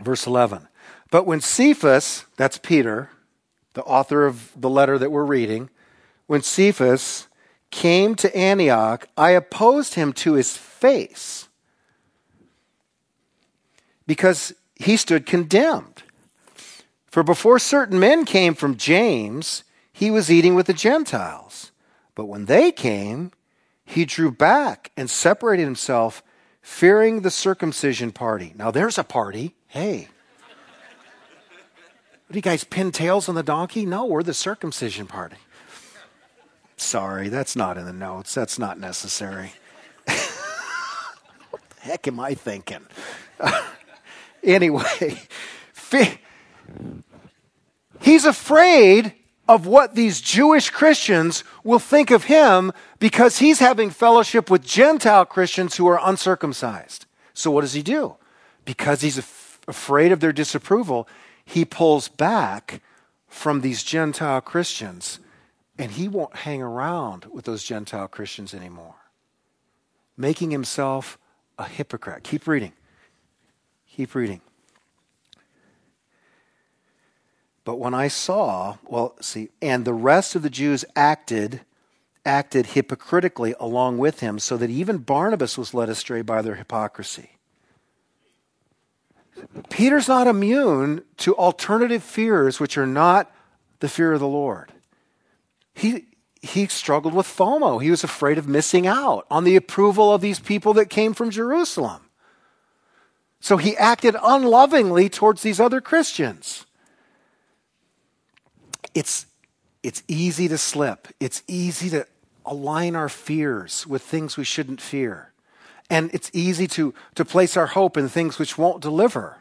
Verse 0.00 0.26
11. 0.26 0.68
But 1.10 1.26
when 1.26 1.40
Cephas, 1.40 2.24
that's 2.36 2.58
Peter, 2.58 3.10
the 3.74 3.82
author 3.82 4.26
of 4.26 4.52
the 4.56 4.70
letter 4.70 4.98
that 4.98 5.12
we're 5.12 5.24
reading, 5.24 5.70
when 6.26 6.42
Cephas 6.42 7.28
came 7.70 8.14
to 8.16 8.34
Antioch, 8.36 9.08
I 9.16 9.30
opposed 9.30 9.94
him 9.94 10.12
to 10.14 10.34
his 10.34 10.56
face 10.56 11.48
because 14.06 14.52
he 14.74 14.96
stood 14.96 15.26
condemned. 15.26 16.02
For 17.06 17.22
before 17.22 17.58
certain 17.58 17.98
men 17.98 18.24
came 18.24 18.54
from 18.54 18.76
James, 18.76 19.64
he 19.92 20.10
was 20.10 20.30
eating 20.30 20.54
with 20.54 20.66
the 20.66 20.72
Gentiles. 20.72 21.72
But 22.14 22.26
when 22.26 22.46
they 22.46 22.72
came, 22.72 23.32
he 23.84 24.04
drew 24.04 24.30
back 24.30 24.92
and 24.96 25.10
separated 25.10 25.64
himself, 25.64 26.22
fearing 26.62 27.22
the 27.22 27.30
circumcision 27.30 28.12
party. 28.12 28.54
Now 28.56 28.70
there's 28.70 28.98
a 28.98 29.04
party. 29.04 29.56
Hey. 29.70 30.08
What 32.26 32.32
do 32.32 32.38
you 32.38 32.42
guys 32.42 32.64
pin 32.64 32.90
tails 32.90 33.28
on 33.28 33.36
the 33.36 33.44
donkey? 33.44 33.86
No, 33.86 34.04
we're 34.04 34.24
the 34.24 34.34
circumcision 34.34 35.06
party. 35.06 35.36
Sorry, 36.76 37.28
that's 37.28 37.54
not 37.54 37.78
in 37.78 37.84
the 37.84 37.92
notes. 37.92 38.34
That's 38.34 38.58
not 38.58 38.80
necessary. 38.80 39.52
what 41.50 41.62
the 41.68 41.80
heck 41.82 42.08
am 42.08 42.18
I 42.18 42.34
thinking? 42.34 42.84
anyway, 44.42 45.20
he's 48.00 48.24
afraid 48.24 49.14
of 49.48 49.66
what 49.66 49.94
these 49.94 50.20
Jewish 50.20 50.70
Christians 50.70 51.44
will 51.62 51.78
think 51.78 52.10
of 52.10 52.24
him 52.24 52.72
because 52.98 53.38
he's 53.38 53.60
having 53.60 53.90
fellowship 53.90 54.50
with 54.50 54.64
Gentile 54.64 55.26
Christians 55.26 55.76
who 55.76 55.86
are 55.86 56.00
uncircumcised. 56.02 57.06
So, 57.34 57.52
what 57.52 57.60
does 57.60 57.74
he 57.74 57.82
do? 57.82 58.16
Because 58.64 59.02
he's 59.02 59.16
afraid 59.16 59.39
of 60.12 60.20
their 60.20 60.32
disapproval, 60.32 61.08
he 61.44 61.64
pulls 61.64 62.08
back 62.08 62.80
from 63.28 63.60
these 63.60 63.82
Gentile 63.82 64.40
Christians 64.40 65.20
and 65.78 65.92
he 65.92 66.08
won't 66.08 66.36
hang 66.36 66.60
around 66.60 67.26
with 67.32 67.46
those 67.46 67.64
Gentile 67.64 68.08
Christians 68.08 68.52
anymore, 68.52 68.96
making 70.16 70.50
himself 70.50 71.16
a 71.58 71.64
hypocrite. 71.64 72.22
Keep 72.22 72.46
reading. 72.46 72.72
Keep 73.88 74.14
reading. 74.14 74.42
But 77.64 77.78
when 77.78 77.94
I 77.94 78.08
saw, 78.08 78.76
well, 78.86 79.14
see, 79.20 79.50
and 79.62 79.84
the 79.84 79.94
rest 79.94 80.34
of 80.34 80.42
the 80.42 80.50
Jews 80.50 80.84
acted 80.94 81.62
acted 82.24 82.66
hypocritically 82.66 83.54
along 83.58 83.98
with 83.98 84.20
him, 84.20 84.38
so 84.38 84.56
that 84.56 84.70
even 84.70 84.98
Barnabas 84.98 85.56
was 85.56 85.72
led 85.72 85.88
astray 85.88 86.22
by 86.22 86.42
their 86.42 86.56
hypocrisy. 86.56 87.38
Peter's 89.68 90.08
not 90.08 90.26
immune 90.26 91.02
to 91.18 91.36
alternative 91.36 92.02
fears 92.02 92.60
which 92.60 92.76
are 92.76 92.86
not 92.86 93.32
the 93.80 93.88
fear 93.88 94.12
of 94.12 94.20
the 94.20 94.26
Lord. 94.26 94.72
He, 95.74 96.06
he 96.42 96.66
struggled 96.66 97.14
with 97.14 97.26
FOMO. 97.26 97.82
He 97.82 97.90
was 97.90 98.04
afraid 98.04 98.38
of 98.38 98.48
missing 98.48 98.86
out 98.86 99.26
on 99.30 99.44
the 99.44 99.56
approval 99.56 100.12
of 100.12 100.20
these 100.20 100.40
people 100.40 100.74
that 100.74 100.90
came 100.90 101.14
from 101.14 101.30
Jerusalem. 101.30 102.02
So 103.40 103.56
he 103.56 103.76
acted 103.76 104.16
unlovingly 104.22 105.08
towards 105.08 105.42
these 105.42 105.60
other 105.60 105.80
Christians. 105.80 106.66
It's, 108.94 109.26
it's 109.82 110.02
easy 110.08 110.48
to 110.48 110.58
slip, 110.58 111.08
it's 111.20 111.42
easy 111.46 111.88
to 111.90 112.06
align 112.44 112.96
our 112.96 113.08
fears 113.08 113.86
with 113.86 114.02
things 114.02 114.36
we 114.36 114.44
shouldn't 114.44 114.80
fear. 114.80 115.29
And 115.90 116.10
it's 116.14 116.30
easy 116.32 116.66
to, 116.68 116.94
to 117.16 117.24
place 117.24 117.56
our 117.56 117.66
hope 117.66 117.96
in 117.96 118.08
things 118.08 118.38
which 118.38 118.56
won't 118.56 118.80
deliver. 118.80 119.38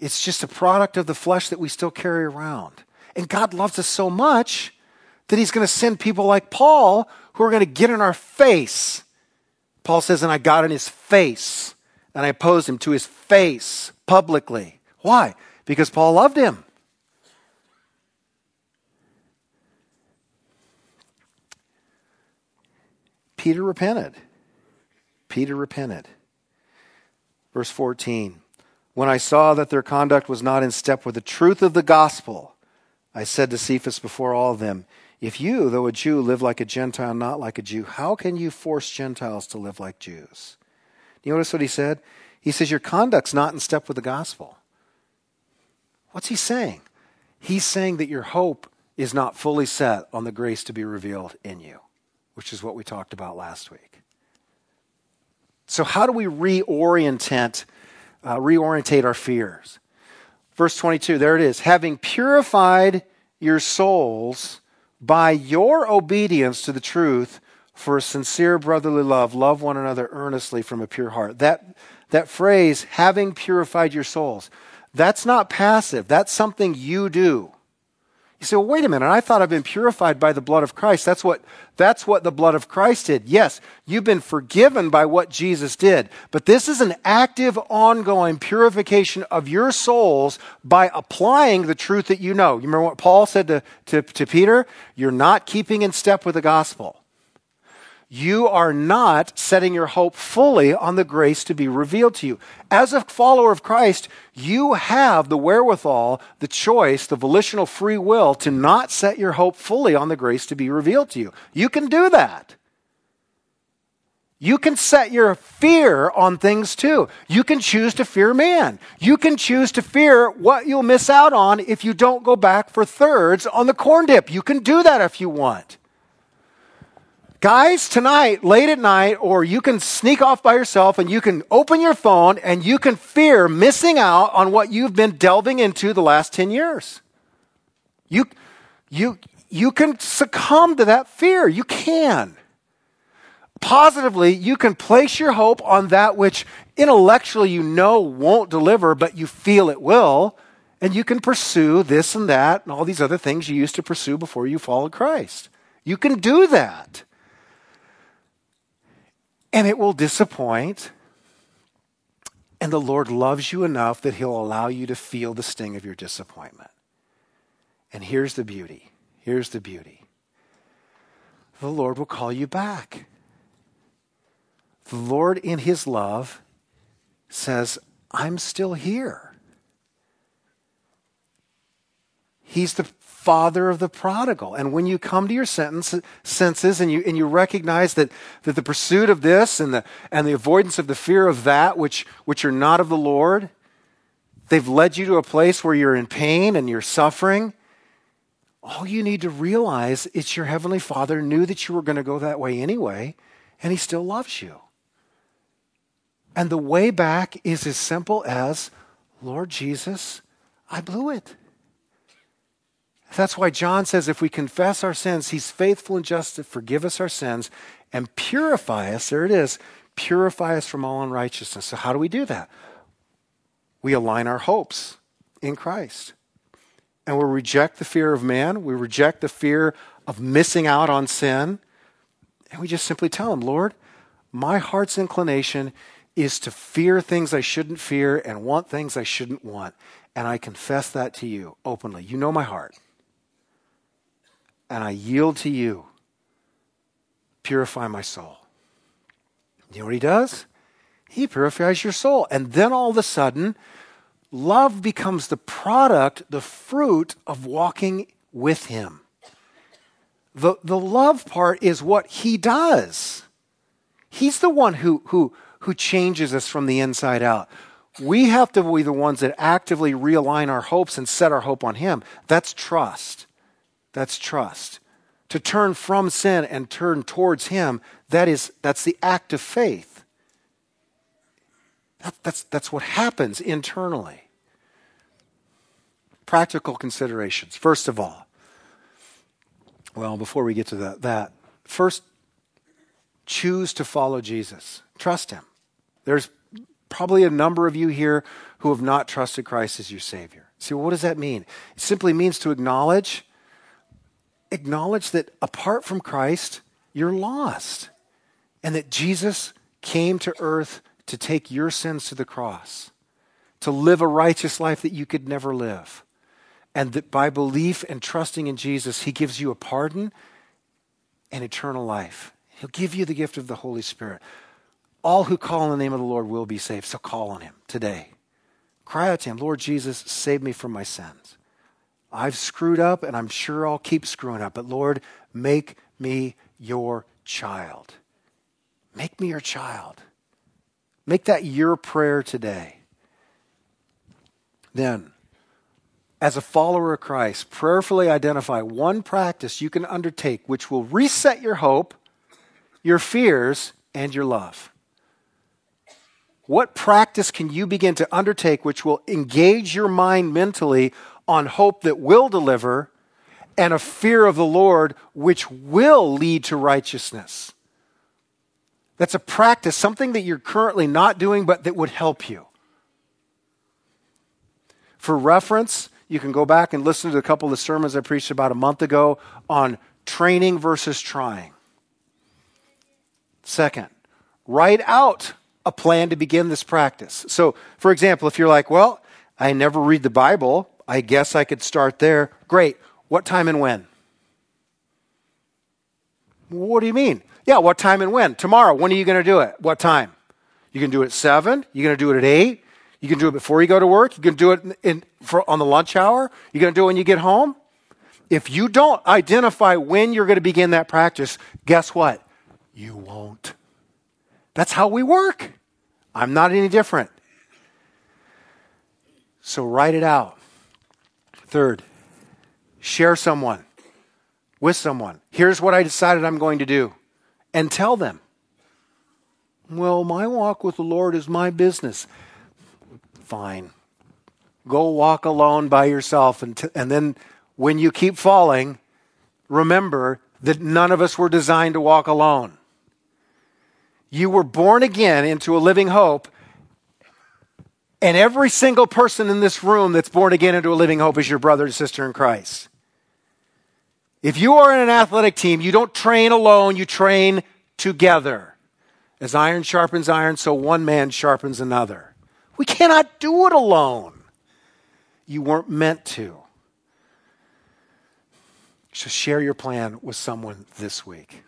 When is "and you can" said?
131.00-131.42, 132.38-132.94, 150.80-151.18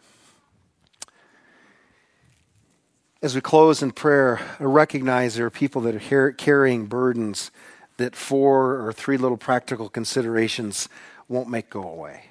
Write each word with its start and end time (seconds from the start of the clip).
As 3.24 3.34
we 3.34 3.40
close 3.40 3.82
in 3.82 3.92
prayer, 3.92 4.38
I 4.60 4.64
recognize 4.64 5.34
there 5.34 5.46
are 5.46 5.50
people 5.50 5.80
that 5.80 5.94
are 6.12 6.32
carrying 6.32 6.84
burdens 6.84 7.50
that 7.96 8.14
four 8.14 8.86
or 8.86 8.92
three 8.92 9.16
little 9.16 9.38
practical 9.38 9.88
considerations 9.88 10.90
won't 11.26 11.48
make 11.48 11.70
go 11.70 11.82
away 11.82 12.24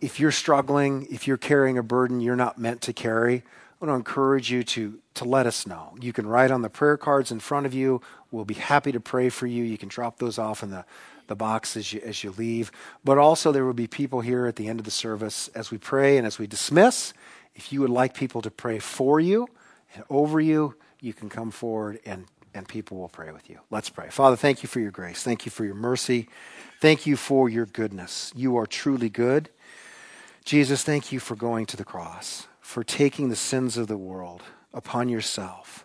if 0.00 0.20
you're 0.20 0.32
struggling, 0.32 1.06
if 1.10 1.26
you're 1.26 1.36
carrying 1.36 1.76
a 1.76 1.82
burden 1.82 2.20
you're 2.20 2.36
not 2.36 2.58
meant 2.58 2.80
to 2.82 2.92
carry, 2.92 3.36
I 3.36 3.84
want 3.84 3.90
to 3.90 3.94
encourage 3.94 4.50
you 4.50 4.62
to, 4.64 4.98
to 5.14 5.24
let 5.24 5.46
us 5.46 5.66
know. 5.66 5.96
You 6.00 6.12
can 6.12 6.26
write 6.26 6.50
on 6.50 6.62
the 6.62 6.70
prayer 6.70 6.96
cards 6.96 7.30
in 7.30 7.40
front 7.40 7.66
of 7.66 7.74
you. 7.74 8.00
We'll 8.30 8.44
be 8.44 8.54
happy 8.54 8.92
to 8.92 9.00
pray 9.00 9.28
for 9.28 9.46
you. 9.46 9.64
You 9.64 9.78
can 9.78 9.88
drop 9.88 10.18
those 10.18 10.38
off 10.38 10.62
in 10.62 10.70
the, 10.70 10.84
the 11.28 11.36
box 11.36 11.76
as 11.76 11.92
you, 11.92 12.00
as 12.04 12.24
you 12.24 12.32
leave. 12.32 12.72
But 13.04 13.18
also, 13.18 13.52
there 13.52 13.64
will 13.64 13.72
be 13.72 13.86
people 13.86 14.20
here 14.20 14.46
at 14.46 14.56
the 14.56 14.68
end 14.68 14.80
of 14.80 14.84
the 14.84 14.90
service 14.90 15.48
as 15.54 15.70
we 15.70 15.78
pray 15.78 16.16
and 16.16 16.26
as 16.26 16.38
we 16.38 16.46
dismiss. 16.46 17.12
If 17.58 17.72
you 17.72 17.80
would 17.80 17.90
like 17.90 18.14
people 18.14 18.40
to 18.42 18.52
pray 18.52 18.78
for 18.78 19.18
you 19.18 19.48
and 19.92 20.04
over 20.08 20.40
you, 20.40 20.76
you 21.00 21.12
can 21.12 21.28
come 21.28 21.50
forward 21.50 21.98
and, 22.06 22.26
and 22.54 22.68
people 22.68 22.98
will 22.98 23.08
pray 23.08 23.32
with 23.32 23.50
you. 23.50 23.58
Let's 23.68 23.90
pray. 23.90 24.10
Father, 24.10 24.36
thank 24.36 24.62
you 24.62 24.68
for 24.68 24.78
your 24.78 24.92
grace. 24.92 25.24
Thank 25.24 25.44
you 25.44 25.50
for 25.50 25.64
your 25.64 25.74
mercy. 25.74 26.28
Thank 26.80 27.04
you 27.04 27.16
for 27.16 27.48
your 27.48 27.66
goodness. 27.66 28.32
You 28.36 28.56
are 28.56 28.66
truly 28.66 29.08
good. 29.08 29.50
Jesus, 30.44 30.84
thank 30.84 31.10
you 31.10 31.18
for 31.18 31.34
going 31.34 31.66
to 31.66 31.76
the 31.76 31.84
cross, 31.84 32.46
for 32.60 32.84
taking 32.84 33.28
the 33.28 33.36
sins 33.36 33.76
of 33.76 33.88
the 33.88 33.98
world 33.98 34.44
upon 34.72 35.08
yourself, 35.08 35.84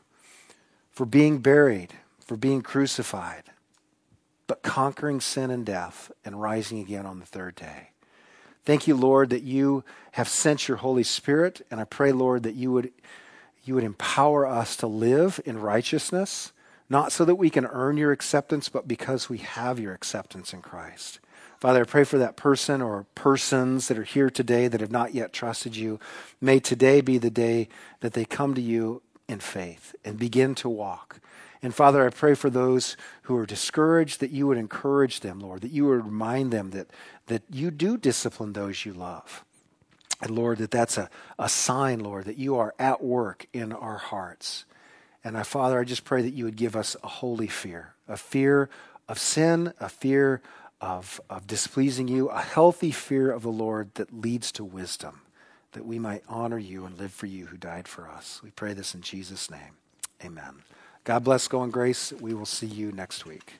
for 0.91 1.07
being 1.07 1.39
buried, 1.39 1.95
for 2.19 2.37
being 2.37 2.61
crucified, 2.61 3.45
but 4.45 4.61
conquering 4.61 5.19
sin 5.19 5.49
and 5.49 5.65
death 5.65 6.11
and 6.23 6.39
rising 6.39 6.77
again 6.77 7.07
on 7.07 7.19
the 7.19 7.25
third 7.25 7.55
day. 7.55 7.89
Thank 8.65 8.87
you, 8.87 8.95
Lord, 8.95 9.29
that 9.31 9.43
you 9.43 9.83
have 10.13 10.29
sent 10.29 10.67
your 10.67 10.77
Holy 10.77 11.03
Spirit, 11.03 11.65
and 11.69 11.81
I 11.81 11.83
pray, 11.83 12.11
Lord, 12.11 12.43
that 12.43 12.55
you 12.55 12.71
would, 12.71 12.91
you 13.65 13.75
would 13.75 13.83
empower 13.83 14.45
us 14.45 14.77
to 14.77 14.87
live 14.87 15.41
in 15.45 15.59
righteousness, 15.59 16.53
not 16.89 17.11
so 17.11 17.25
that 17.25 17.35
we 17.35 17.49
can 17.49 17.65
earn 17.65 17.97
your 17.97 18.11
acceptance, 18.11 18.69
but 18.69 18.87
because 18.87 19.29
we 19.29 19.39
have 19.39 19.79
your 19.79 19.93
acceptance 19.93 20.53
in 20.53 20.61
Christ. 20.61 21.19
Father, 21.59 21.81
I 21.81 21.85
pray 21.85 22.03
for 22.03 22.17
that 22.17 22.35
person 22.35 22.81
or 22.81 23.05
persons 23.15 23.87
that 23.87 23.97
are 23.97 24.03
here 24.03 24.29
today 24.29 24.67
that 24.67 24.81
have 24.81 24.91
not 24.91 25.13
yet 25.13 25.33
trusted 25.33 25.75
you. 25.75 25.99
May 26.41 26.59
today 26.59 27.01
be 27.01 27.17
the 27.17 27.29
day 27.29 27.69
that 28.01 28.13
they 28.13 28.25
come 28.25 28.53
to 28.53 28.61
you 28.61 29.01
in 29.27 29.39
faith 29.39 29.95
and 30.03 30.19
begin 30.19 30.55
to 30.55 30.69
walk. 30.69 31.19
And 31.63 31.73
Father, 31.73 32.05
I 32.05 32.09
pray 32.09 32.35
for 32.35 32.49
those 32.49 32.97
who 33.23 33.37
are 33.37 33.45
discouraged 33.45 34.19
that 34.19 34.31
you 34.31 34.45
would 34.47 34.57
encourage 34.57 35.21
them, 35.21 35.39
Lord, 35.39 35.61
that 35.61 35.71
you 35.71 35.85
would 35.85 36.05
remind 36.05 36.51
them 36.51 36.71
that, 36.71 36.89
that 37.27 37.43
you 37.49 37.71
do 37.71 37.97
discipline 37.97 38.51
those 38.51 38.85
you 38.85 38.91
love. 38.91 39.45
And 40.21 40.31
Lord, 40.31 40.57
that 40.57 40.71
that's 40.71 40.97
a, 40.97 41.09
a 41.39 41.47
sign, 41.47 42.01
Lord, 42.01 42.25
that 42.25 42.37
you 42.37 42.57
are 42.57 42.75
at 42.77 43.01
work 43.01 43.47
in 43.53 43.71
our 43.71 43.97
hearts. 43.97 44.65
And 45.23 45.37
I, 45.37 45.43
Father, 45.43 45.79
I 45.79 45.85
just 45.85 46.03
pray 46.03 46.21
that 46.21 46.33
you 46.33 46.43
would 46.43 46.57
give 46.57 46.75
us 46.75 46.97
a 47.01 47.07
holy 47.07 47.47
fear, 47.47 47.93
a 48.09 48.17
fear 48.17 48.69
of 49.07 49.17
sin, 49.17 49.73
a 49.79 49.87
fear 49.87 50.41
of, 50.81 51.21
of 51.29 51.47
displeasing 51.47 52.09
you, 52.09 52.27
a 52.27 52.41
healthy 52.41 52.91
fear 52.91 53.31
of 53.31 53.41
the 53.41 53.49
Lord 53.49 53.95
that 53.95 54.13
leads 54.13 54.51
to 54.53 54.65
wisdom, 54.65 55.21
that 55.71 55.85
we 55.85 55.97
might 55.97 56.23
honor 56.27 56.59
you 56.59 56.85
and 56.85 56.97
live 56.97 57.13
for 57.13 57.27
you 57.27 57.45
who 57.45 57.57
died 57.57 57.87
for 57.87 58.09
us. 58.09 58.41
We 58.43 58.51
pray 58.51 58.73
this 58.73 58.93
in 58.93 59.01
Jesus' 59.01 59.49
name. 59.49 59.77
Amen. 60.23 60.63
God 61.03 61.23
bless. 61.23 61.47
Go 61.47 61.63
in 61.63 61.71
grace. 61.71 62.13
We 62.13 62.33
will 62.33 62.45
see 62.45 62.65
you 62.65 62.91
next 62.91 63.25
week. 63.25 63.53